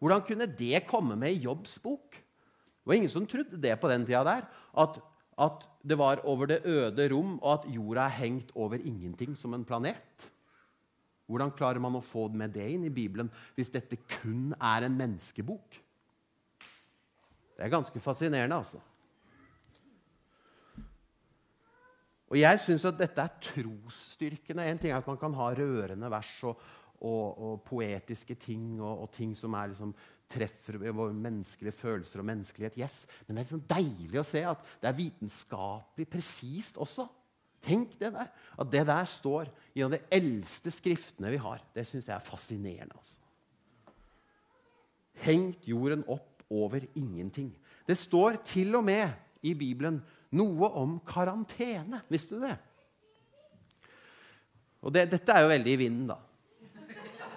Hvordan 0.01 0.25
kunne 0.25 0.49
det 0.49 0.81
komme 0.89 1.15
med 1.19 1.35
i 1.35 1.43
Jobbs 1.45 1.77
bok? 1.83 2.17
Det 2.17 2.89
var 2.89 2.97
ingen 2.97 3.13
som 3.13 3.27
trodde 3.29 3.59
det 3.61 3.75
på 3.77 3.89
den 3.91 4.07
tida 4.07 4.23
der. 4.25 4.47
At, 4.73 4.97
at 5.41 5.65
det 5.81 5.97
var 5.97 6.21
over 6.29 6.49
det 6.51 6.61
øde 6.69 7.07
rom, 7.13 7.39
og 7.39 7.53
at 7.53 7.71
jorda 7.73 8.05
er 8.05 8.19
hengt 8.19 8.51
over 8.55 8.77
ingenting 8.77 9.33
som 9.37 9.55
en 9.57 9.65
planet. 9.65 10.29
Hvordan 11.25 11.53
klarer 11.55 11.81
man 11.81 11.95
å 11.97 12.03
få 12.03 12.27
med 12.35 12.53
det 12.53 12.67
inn 12.73 12.85
i 12.85 12.93
Bibelen 12.93 13.31
hvis 13.55 13.71
dette 13.73 13.99
kun 14.19 14.51
er 14.59 14.85
en 14.85 14.97
menneskebok? 14.99 15.79
Det 17.55 17.65
er 17.65 17.71
ganske 17.71 18.01
fascinerende, 18.03 18.57
altså. 18.57 18.81
Og 22.31 22.39
jeg 22.39 22.59
syns 22.63 22.85
at 22.87 22.99
dette 22.99 23.23
er 23.23 23.39
trosstyrkende. 23.43 24.63
En 24.63 24.79
ting 24.79 24.93
er 24.93 25.01
at 25.01 25.07
man 25.09 25.19
kan 25.19 25.33
ha 25.35 25.49
rørende 25.55 26.09
vers 26.11 26.31
og, 26.47 26.61
og, 27.03 27.25
og 27.43 27.57
poetiske 27.67 28.37
ting 28.39 28.79
og, 28.79 29.03
og, 29.03 29.09
ting 29.11 29.33
som 29.35 29.57
liksom, 29.67 29.91
treffer 30.31 30.77
våre 30.81 31.13
menneskelige 31.13 31.75
følelser 31.75 32.21
og 32.21 32.27
menneskelighet. 32.29 32.77
Yes. 32.79 33.01
Men 33.25 33.35
det 33.35 33.41
er 33.41 33.47
liksom 33.47 33.65
deilig 33.69 34.21
å 34.21 34.27
se 34.27 34.43
at 34.47 34.63
det 34.81 34.89
er 34.89 34.99
vitenskapelig 34.99 36.07
presist 36.11 36.79
også. 36.81 37.07
Tenk 37.61 37.93
det 38.01 38.09
der. 38.15 38.29
At 38.57 38.71
det 38.73 38.85
der 38.89 39.09
står 39.09 39.51
i 39.77 39.85
de 39.85 40.01
eldste 40.13 40.73
skriftene 40.73 41.33
vi 41.33 41.41
har. 41.41 41.61
Det 41.75 41.85
syns 41.87 42.09
jeg 42.09 42.15
er 42.15 42.25
fascinerende. 42.25 42.97
altså. 42.97 43.19
Hengt 45.21 45.67
jorden 45.69 46.03
opp 46.09 46.41
over 46.51 46.81
ingenting. 46.97 47.51
Det 47.87 47.97
står 47.97 48.41
til 48.47 48.75
og 48.75 48.85
med 48.87 49.11
i 49.45 49.53
Bibelen 49.57 50.01
noe 50.35 50.69
om 50.79 50.97
karantene. 51.05 52.01
Visste 52.11 52.37
du 52.37 52.45
det? 52.45 52.57
Og 54.81 54.93
det, 54.93 55.05
dette 55.11 55.33
er 55.33 55.43
jo 55.43 55.51
veldig 55.51 55.73
i 55.73 55.79
vinden, 55.79 56.09
da. 56.09 56.17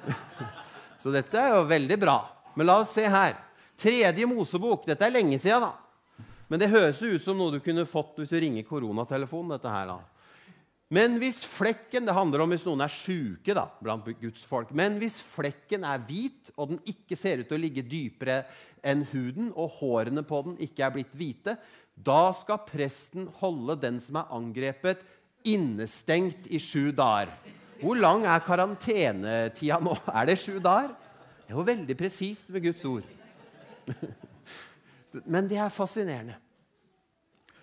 Så 1.00 1.12
dette 1.12 1.37
er 1.37 1.52
jo 1.52 1.66
veldig 1.68 1.98
bra. 2.00 2.16
Men 2.55 2.69
la 2.71 2.79
oss 2.81 2.95
se 2.95 3.07
her. 3.11 3.37
Tredje 3.81 4.27
Mosebok. 4.31 4.87
Dette 4.87 5.07
er 5.07 5.14
lenge 5.14 5.38
siden, 5.43 5.67
da. 5.67 6.25
Men 6.49 6.61
det 6.61 6.71
høres 6.73 7.01
ut 7.03 7.23
som 7.25 7.38
noe 7.38 7.55
du 7.55 7.62
kunne 7.64 7.87
fått 7.88 8.21
hvis 8.21 8.35
du 8.35 8.38
ringer 8.38 8.67
koronatelefonen. 8.69 9.57
dette 9.57 9.71
her 9.73 9.88
da. 9.90 10.01
Men 10.93 11.17
hvis 11.19 11.40
flekken 11.49 12.05
Det 12.07 12.14
handler 12.14 12.45
om 12.45 12.53
hvis 12.53 12.67
noen 12.67 12.85
er 12.85 12.93
sjuke 12.93 13.57
blant 13.83 14.07
Guds 14.21 14.45
folk. 14.45 14.71
Men 14.71 14.99
hvis 15.01 15.17
flekken 15.19 15.85
er 15.85 16.03
hvit, 16.07 16.53
og 16.57 16.75
den 16.75 16.81
ikke 16.85 17.17
ser 17.17 17.40
ut 17.40 17.49
til 17.49 17.59
å 17.59 17.64
ligge 17.64 17.83
dypere 17.83 18.45
enn 18.85 19.07
huden, 19.11 19.51
og 19.57 19.81
hårene 19.81 20.23
på 20.23 20.43
den 20.45 20.61
ikke 20.61 20.85
er 20.85 20.95
blitt 20.95 21.17
hvite, 21.17 21.57
da 21.95 22.33
skal 22.37 22.62
presten 22.69 23.29
holde 23.40 23.79
den 23.81 24.01
som 24.03 24.21
er 24.21 24.31
angrepet, 24.35 25.01
innestengt 25.45 26.47
i 26.47 26.61
sju 26.62 26.93
dager. 26.93 27.33
Hvor 27.81 27.99
lang 27.99 28.25
er 28.29 28.45
karantenetida 28.45 29.81
nå? 29.83 29.97
Er 30.12 30.29
det 30.29 30.38
sju 30.40 30.59
dager? 30.62 30.95
Det 31.44 31.52
er 31.52 31.59
jo 31.59 31.66
veldig 31.66 31.96
presist 31.98 32.48
med 32.52 32.64
Guds 32.64 32.85
ord. 32.88 33.07
Men 35.33 35.46
det 35.50 35.61
er 35.61 35.72
fascinerende. 35.72 36.38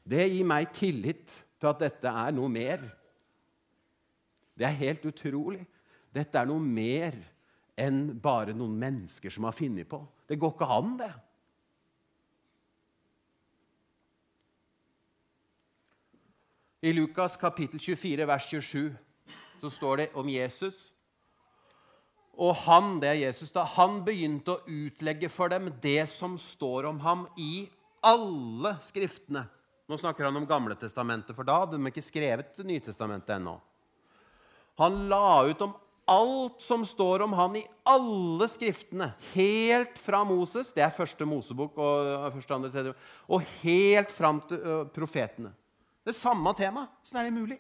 Det 0.09 0.25
gir 0.25 0.47
meg 0.49 0.71
tillit 0.73 1.33
til 1.61 1.69
at 1.69 1.83
dette 1.83 2.09
er 2.09 2.33
noe 2.33 2.49
mer. 2.49 2.81
Det 4.57 4.67
er 4.67 4.79
helt 4.81 5.05
utrolig. 5.11 5.61
Dette 6.15 6.41
er 6.41 6.49
noe 6.49 6.63
mer 6.63 7.19
enn 7.79 8.07
bare 8.23 8.55
noen 8.57 8.79
mennesker 8.81 9.31
som 9.31 9.47
har 9.47 9.57
funnet 9.57 9.89
på. 9.91 10.01
Det 10.27 10.39
går 10.41 10.55
ikke 10.55 10.71
an, 10.79 10.95
det. 10.99 11.13
I 16.89 16.93
Lukas 16.95 17.37
kapittel 17.37 17.81
24, 17.83 18.27
vers 18.31 18.49
27, 18.49 18.97
så 19.61 19.71
står 19.71 19.97
det 19.97 20.09
om 20.15 20.29
Jesus. 20.31 20.93
Og 22.39 22.55
han, 22.65 23.01
det 23.03 23.11
er 23.11 23.21
Jesus 23.27 23.51
da, 23.51 23.65
han 23.67 24.05
begynte 24.07 24.55
å 24.55 24.63
utlegge 24.63 25.31
for 25.31 25.51
dem 25.51 25.73
det 25.83 26.05
som 26.11 26.37
står 26.39 26.87
om 26.93 27.01
ham 27.03 27.27
i 27.35 27.67
alle 28.07 28.77
skriftene. 28.87 29.43
Nå 29.89 29.97
snakker 29.99 30.29
han 30.29 30.37
om 30.37 30.47
Gamle 30.47 30.77
testamentet, 30.77 31.33
for 31.37 31.49
da 31.49 31.63
hadde 31.63 31.79
de 31.79 31.89
ikke 31.89 32.05
skrevet 32.05 32.59
Nytestamentet 32.61 33.39
ennå. 33.39 33.57
Han 34.79 34.99
la 35.09 35.47
ut 35.49 35.63
om 35.65 35.73
alt 36.09 36.61
som 36.63 36.85
står 36.87 37.25
om 37.25 37.33
han 37.37 37.57
i 37.57 37.63
alle 37.89 38.49
skriftene, 38.49 39.11
helt 39.35 39.99
fra 40.01 40.23
Moses 40.25 40.71
Det 40.73 40.85
er 40.85 40.95
første 40.95 41.27
Mosebok 41.29 41.77
og 41.81 42.29
første, 42.37 42.55
andre, 42.55 42.71
tredje, 42.73 42.93
og 43.29 43.49
helt 43.63 44.13
fram 44.13 44.43
til 44.49 44.85
profetene. 44.95 45.55
Det 46.05 46.15
er 46.15 46.21
samme 46.21 46.53
tema. 46.57 46.87
Sånn 47.05 47.21
er 47.21 47.29
det 47.29 47.37
mulig. 47.37 47.59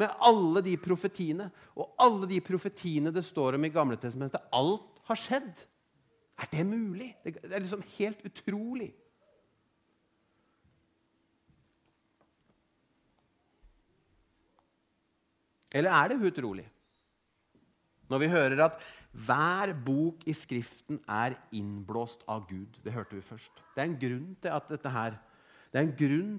Med 0.00 0.16
alle 0.24 0.64
de 0.64 0.74
profetiene, 0.80 1.50
og 1.76 1.92
alle 2.00 2.28
de 2.28 2.40
profetiene 2.44 3.12
det 3.12 3.24
står 3.24 3.56
om 3.56 3.68
i 3.68 3.72
Gamle 3.72 4.00
testamentet. 4.00 4.48
Alt 4.52 5.04
har 5.08 5.20
skjedd. 5.20 5.64
Er 6.40 6.48
det 6.52 6.66
mulig? 6.66 7.12
Det 7.24 7.36
er 7.44 7.60
liksom 7.60 7.84
helt 7.98 8.24
utrolig. 8.28 8.90
Eller 15.72 15.90
er 15.90 16.12
det 16.12 16.20
utrolig? 16.28 16.66
Når 18.10 18.20
vi 18.20 18.28
hører 18.28 18.64
at 18.64 18.78
hver 19.12 19.72
bok 19.84 20.24
i 20.28 20.32
Skriften 20.36 21.00
er 21.08 21.36
innblåst 21.52 22.24
av 22.28 22.46
Gud. 22.48 22.78
Det 22.84 22.92
hørte 22.92 23.16
vi 23.16 23.24
først. 23.24 23.52
Det 23.74 23.82
er 23.82 23.90
en 23.90 24.00
grunn 24.00 24.32
til 24.40 24.52
at 24.52 24.68
dette 24.72 24.92
her, 24.92 25.16
det 25.72 25.84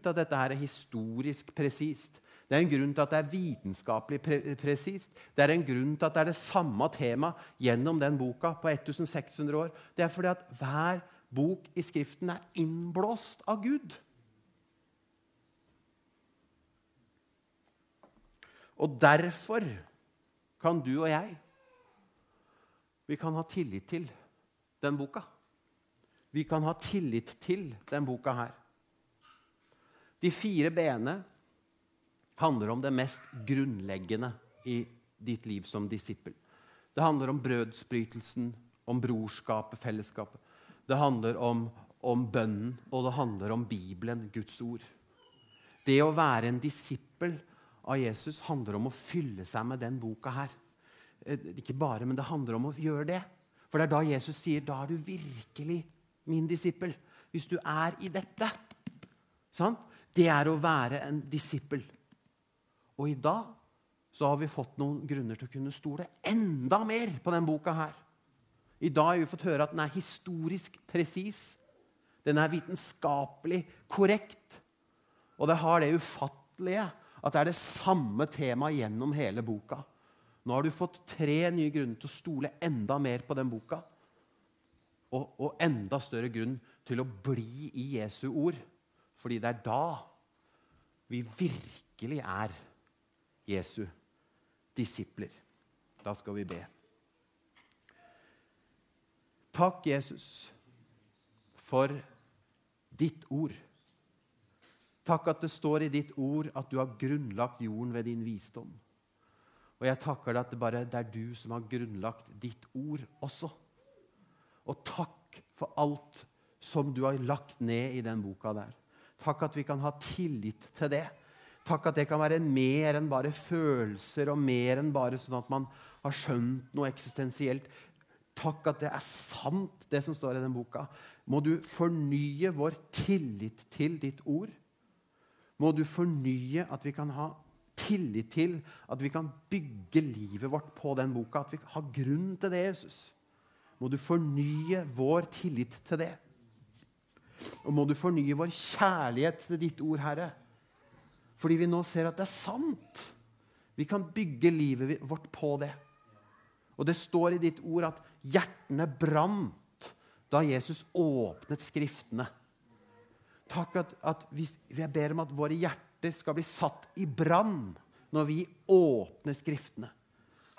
at 0.05 0.15
dette 0.15 0.37
her 0.37 0.53
er 0.53 0.61
historisk 0.61 1.53
presist. 1.55 2.19
Det 2.49 2.57
er 2.57 2.65
en 2.65 2.69
grunn 2.69 2.93
til 2.93 3.01
at 3.01 3.13
det 3.13 3.19
er 3.19 3.29
vitenskapelig 3.31 4.19
pre 4.21 4.55
presist. 4.59 5.09
Det 5.33 5.43
er 5.43 5.53
en 5.53 5.65
grunn 5.65 5.95
til 5.97 6.05
at 6.05 6.13
det 6.13 6.21
er 6.21 6.29
det 6.29 6.37
samme 6.37 6.89
tema 6.93 7.31
gjennom 7.57 7.99
den 7.99 8.17
boka 8.17 8.53
på 8.61 8.69
1600 8.69 9.57
år. 9.57 9.71
Det 9.97 10.05
er 10.05 10.11
fordi 10.13 10.27
at 10.27 10.43
hver 10.59 11.01
bok 11.33 11.69
i 11.75 11.81
Skriften 11.81 12.29
er 12.29 12.43
innblåst 12.61 13.41
av 13.47 13.63
Gud. 13.63 13.95
Og 18.81 18.97
derfor 19.01 19.65
kan 20.61 20.79
du 20.83 20.95
og 21.01 21.09
jeg 21.11 21.35
vi 23.05 23.17
kan 23.19 23.35
ha 23.35 23.43
tillit 23.43 23.87
til 23.87 24.05
den 24.81 24.97
boka. 24.97 25.21
Vi 26.31 26.45
kan 26.47 26.63
ha 26.63 26.73
tillit 26.79 27.35
til 27.43 27.67
den 27.89 28.05
boka 28.07 28.31
her. 28.33 28.53
De 30.23 30.31
fire 30.31 30.71
b-ene 30.71 31.17
handler 32.39 32.71
om 32.71 32.81
det 32.81 32.93
mest 32.95 33.21
grunnleggende 33.45 34.31
i 34.65 34.79
ditt 35.19 35.45
liv 35.45 35.67
som 35.67 35.89
disippel. 35.91 36.33
Det 36.95 37.03
handler 37.03 37.33
om 37.33 37.41
brødsbrytelsen, 37.43 38.53
om 38.85 39.01
brorskapet, 39.01 39.79
fellesskapet. 39.79 40.39
Det 40.87 40.97
handler 40.99 41.37
om, 41.37 41.67
om 42.01 42.25
bønnen, 42.31 42.77
og 42.91 43.05
det 43.05 43.17
handler 43.17 43.51
om 43.51 43.65
Bibelen, 43.67 44.29
Guds 44.33 44.61
ord. 44.61 44.83
Det 45.83 45.99
å 46.03 46.13
være 46.15 46.49
en 46.51 46.61
disippel 46.63 47.35
av 47.83 47.99
Jesus 47.99 48.39
handler 48.47 48.77
om 48.77 48.87
å 48.87 48.95
fylle 48.95 49.45
seg 49.47 49.65
med 49.67 49.81
den 49.83 49.99
boka 49.99 50.31
her. 50.33 50.51
Eh, 51.25 51.49
ikke 51.59 51.75
bare, 51.75 52.07
men 52.07 52.17
det 52.17 52.27
handler 52.27 52.57
om 52.57 52.69
å 52.69 52.75
gjøre 52.77 53.07
det. 53.11 53.21
For 53.69 53.79
det 53.79 53.87
er 53.87 53.93
da 53.95 54.03
Jesus 54.05 54.37
sier 54.39 54.63
da 54.63 54.83
er 54.83 54.93
du 54.93 54.97
virkelig 55.01 55.81
min 56.29 56.47
disippel. 56.47 56.93
Hvis 57.33 57.49
du 57.49 57.57
er 57.59 57.97
i 58.05 58.11
dette. 58.13 58.47
Sant? 59.53 59.81
Det 60.13 60.27
er 60.29 60.47
å 60.47 60.59
være 60.61 61.01
en 61.07 61.19
disippel. 61.29 61.81
Og 63.01 63.09
i 63.09 63.17
dag 63.17 63.49
så 64.13 64.29
har 64.29 64.37
vi 64.37 64.51
fått 64.51 64.77
noen 64.77 65.01
grunner 65.09 65.39
til 65.39 65.49
å 65.49 65.53
kunne 65.55 65.73
stole 65.73 66.05
enda 66.21 66.83
mer 66.85 67.15
på 67.23 67.33
den 67.33 67.47
boka 67.47 67.73
her. 67.73 67.95
I 68.83 68.91
dag 68.93 69.15
har 69.15 69.21
vi 69.23 69.29
fått 69.31 69.47
høre 69.47 69.65
at 69.65 69.73
den 69.73 69.81
er 69.81 69.95
historisk 69.95 70.77
presis. 70.91 71.55
Den 72.23 72.37
er 72.37 72.51
vitenskapelig 72.51 73.63
korrekt. 73.89 74.59
Og 75.41 75.49
det 75.49 75.57
har 75.63 75.81
det 75.81 75.95
ufattelige 75.97 76.85
at 77.23 77.33
det 77.33 77.39
er 77.39 77.49
det 77.49 77.57
samme 77.57 78.27
temaet 78.27 78.81
gjennom 78.81 79.13
hele 79.15 79.43
boka. 79.45 79.79
Nå 80.43 80.55
har 80.57 80.65
du 80.65 80.73
fått 80.75 80.99
tre 81.07 81.39
nye 81.55 81.71
grunner 81.71 81.95
til 81.99 82.09
å 82.09 82.11
stole 82.11 82.51
enda 82.63 82.97
mer 82.99 83.23
på 83.23 83.35
den 83.37 83.47
boka. 83.51 83.79
Og, 85.13 85.29
og 85.39 85.61
enda 85.61 86.01
større 86.03 86.31
grunn 86.33 86.57
til 86.83 86.99
å 86.99 87.07
bli 87.07 87.69
i 87.79 87.85
Jesu 87.95 88.27
ord. 88.27 88.57
Fordi 89.21 89.39
det 89.39 89.53
er 89.53 89.61
da 89.63 89.85
vi 91.07 91.21
virkelig 91.23 92.19
er 92.19 92.55
Jesu 93.47 93.85
disipler. 94.75 95.31
Da 96.03 96.11
skal 96.17 96.35
vi 96.41 96.47
be. 96.49 96.59
Takk, 99.53 99.85
Jesus, 99.85 100.49
for 101.55 101.93
ditt 102.89 103.23
ord. 103.29 103.53
Takk 105.03 105.27
at 105.33 105.43
det 105.43 105.51
står 105.51 105.85
i 105.85 105.91
ditt 105.91 106.13
ord 106.15 106.47
at 106.55 106.69
du 106.71 106.77
har 106.79 106.95
grunnlagt 106.99 107.61
jorden 107.63 107.91
ved 107.95 108.07
din 108.07 108.23
visdom. 108.23 108.69
Og 109.81 109.89
jeg 109.89 109.99
takker 109.99 110.31
deg 110.31 110.45
at 110.45 110.53
det 110.53 110.59
bare 110.61 110.83
det 110.87 110.99
er 110.99 111.09
du 111.11 111.33
som 111.35 111.51
har 111.55 111.65
grunnlagt 111.67 112.29
ditt 112.39 112.69
ord 112.71 113.03
også. 113.25 113.49
Og 114.71 114.85
takk 114.87 115.41
for 115.59 115.75
alt 115.81 116.23
som 116.63 116.93
du 116.95 117.03
har 117.03 117.19
lagt 117.19 117.59
ned 117.59 117.97
i 117.99 118.05
den 118.05 118.23
boka 118.23 118.53
der. 118.55 118.71
Takk 119.23 119.43
at 119.49 119.57
vi 119.59 119.65
kan 119.67 119.83
ha 119.83 119.91
tillit 119.99 120.69
til 120.77 120.91
det. 120.93 121.03
Takk 121.67 121.91
at 121.91 121.99
det 121.99 122.07
kan 122.07 122.19
være 122.19 122.39
mer 122.43 122.95
enn 122.99 123.11
bare 123.11 123.31
følelser 123.35 124.31
og 124.31 124.39
mer 124.39 124.79
enn 124.79 124.91
bare 124.95 125.19
sånn 125.19 125.39
at 125.39 125.51
man 125.51 125.67
har 126.03 126.15
skjønt 126.15 126.71
noe 126.75 126.87
eksistensielt. 126.87 127.67
Takk 128.39 128.71
at 128.71 128.81
det 128.83 128.89
er 128.91 129.03
sant, 129.03 129.83
det 129.91 129.99
som 130.03 130.15
står 130.15 130.39
i 130.39 130.43
den 130.43 130.55
boka. 130.55 130.87
Må 131.27 131.43
du 131.43 131.57
fornye 131.75 132.51
vår 132.55 132.79
tillit 132.95 133.67
til 133.75 133.99
ditt 133.99 134.23
ord 134.23 134.51
må 135.61 135.71
du 135.75 135.83
fornye 135.85 136.65
at 136.71 136.85
vi 136.85 136.93
kan 136.95 137.11
ha 137.13 137.29
tillit 137.77 138.29
til 138.33 138.57
at 138.91 139.01
vi 139.01 139.11
kan 139.13 139.29
bygge 139.49 140.01
livet 140.01 140.49
vårt 140.51 140.73
på 140.77 140.93
den 140.97 141.13
boka. 141.13 141.43
At 141.43 141.53
vi 141.53 141.61
har 141.75 141.89
grunn 141.95 142.35
til 142.39 142.53
det, 142.53 142.61
Jesus. 142.69 142.97
Må 143.81 143.89
du 143.89 143.97
fornye 143.99 144.83
vår 144.95 145.27
tillit 145.33 145.75
til 145.87 146.01
det. 146.03 146.13
Og 147.65 147.73
må 147.75 147.85
du 147.87 147.95
fornye 147.97 148.37
vår 148.37 148.53
kjærlighet 148.53 149.41
til 149.47 149.61
ditt 149.61 149.81
ord, 149.83 150.01
Herre. 150.03 150.29
Fordi 151.41 151.57
vi 151.59 151.67
nå 151.67 151.81
ser 151.83 152.07
at 152.07 152.19
det 152.19 152.27
er 152.27 152.31
sant. 152.31 153.07
Vi 153.75 153.87
kan 153.89 154.05
bygge 154.15 154.51
livet 154.53 155.01
vårt 155.01 155.25
på 155.33 155.55
det. 155.61 155.73
Og 156.77 156.87
det 156.87 156.95
står 156.97 157.35
i 157.35 157.41
ditt 157.41 157.59
ord 157.65 157.89
at 157.89 157.99
hjertene 158.23 158.87
brant 158.87 159.89
da 160.31 160.41
Jesus 160.45 160.85
åpnet 160.97 161.61
Skriftene. 161.61 162.25
Takk 163.53 163.79
at, 163.83 163.95
at 164.09 164.27
vi, 164.33 164.47
jeg 164.73 164.89
ber 164.93 165.13
om 165.13 165.23
at 165.23 165.33
våre 165.35 165.57
hjerter 165.57 166.13
skal 166.15 166.35
bli 166.37 166.45
satt 166.47 166.89
i 167.01 167.05
brann 167.05 167.73
når 168.13 168.29
vi 168.29 168.39
åpner 168.73 169.35
Skriftene. 169.37 169.89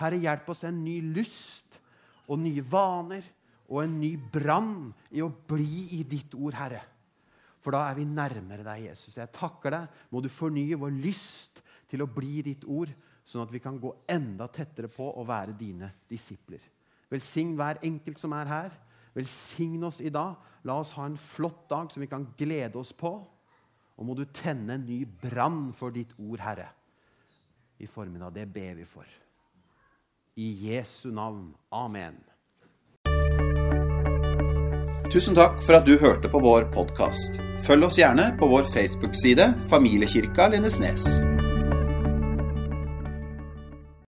Herre, 0.00 0.18
hjelp 0.18 0.48
oss 0.50 0.62
til 0.62 0.72
en 0.72 0.82
ny 0.82 0.98
lyst 1.14 1.78
og 2.26 2.40
nye 2.42 2.62
vaner 2.66 3.26
og 3.68 3.80
en 3.84 3.94
ny 4.00 4.14
brann 4.18 4.90
i 5.14 5.22
å 5.24 5.30
bli 5.30 5.86
i 5.98 6.02
ditt 6.08 6.34
ord, 6.36 6.56
Herre. 6.58 6.82
For 7.64 7.72
da 7.72 7.86
er 7.88 7.96
vi 7.96 8.04
nærmere 8.04 8.66
deg, 8.66 8.90
Jesus. 8.90 9.16
Jeg 9.16 9.32
takker 9.32 9.72
deg. 9.72 10.00
Må 10.12 10.20
du 10.20 10.28
fornye 10.28 10.76
vår 10.76 10.92
lyst 11.00 11.62
til 11.88 12.04
å 12.04 12.10
bli 12.10 12.40
i 12.40 12.46
ditt 12.50 12.66
ord, 12.68 12.90
sånn 13.24 13.44
at 13.46 13.52
vi 13.54 13.62
kan 13.64 13.78
gå 13.80 13.94
enda 14.10 14.50
tettere 14.52 14.90
på 14.92 15.06
å 15.16 15.24
være 15.24 15.56
dine 15.56 15.88
disipler. 16.10 16.60
Velsign 17.08 17.54
hver 17.56 17.80
enkelt 17.86 18.20
som 18.20 18.34
er 18.36 18.50
her. 18.50 18.76
Velsign 19.14 19.84
oss 19.84 20.00
i 20.00 20.10
dag. 20.12 20.34
La 20.64 20.78
oss 20.80 20.92
ha 20.98 21.06
en 21.06 21.16
flott 21.16 21.68
dag 21.70 21.92
som 21.92 22.02
vi 22.02 22.10
kan 22.10 22.26
glede 22.38 22.78
oss 22.80 22.92
på. 22.92 23.14
Og 23.94 24.06
må 24.06 24.16
du 24.18 24.24
tenne 24.34 24.74
en 24.74 24.86
ny 24.86 25.04
brann 25.06 25.68
for 25.76 25.94
ditt 25.94 26.16
ord, 26.18 26.40
Herre, 26.42 26.66
i 27.78 27.86
formen 27.86 28.24
av 28.26 28.34
Det 28.34 28.46
ber 28.50 28.74
vi 28.80 28.86
for. 28.88 29.06
I 30.34 30.48
Jesu 30.66 31.12
navn. 31.14 31.52
Amen. 31.70 32.18
Tusen 35.14 35.36
takk 35.38 35.60
for 35.62 35.78
at 35.78 35.86
du 35.86 35.94
hørte 36.00 36.26
på 36.32 36.40
vår 36.42 36.66
podkast. 36.74 37.38
Følg 37.62 37.86
oss 37.86 38.00
gjerne 38.00 38.32
på 38.40 38.48
vår 38.50 38.66
Facebook-side 38.74 39.46
Familiekirka 39.70 40.48
Lindesnes. 40.50 41.06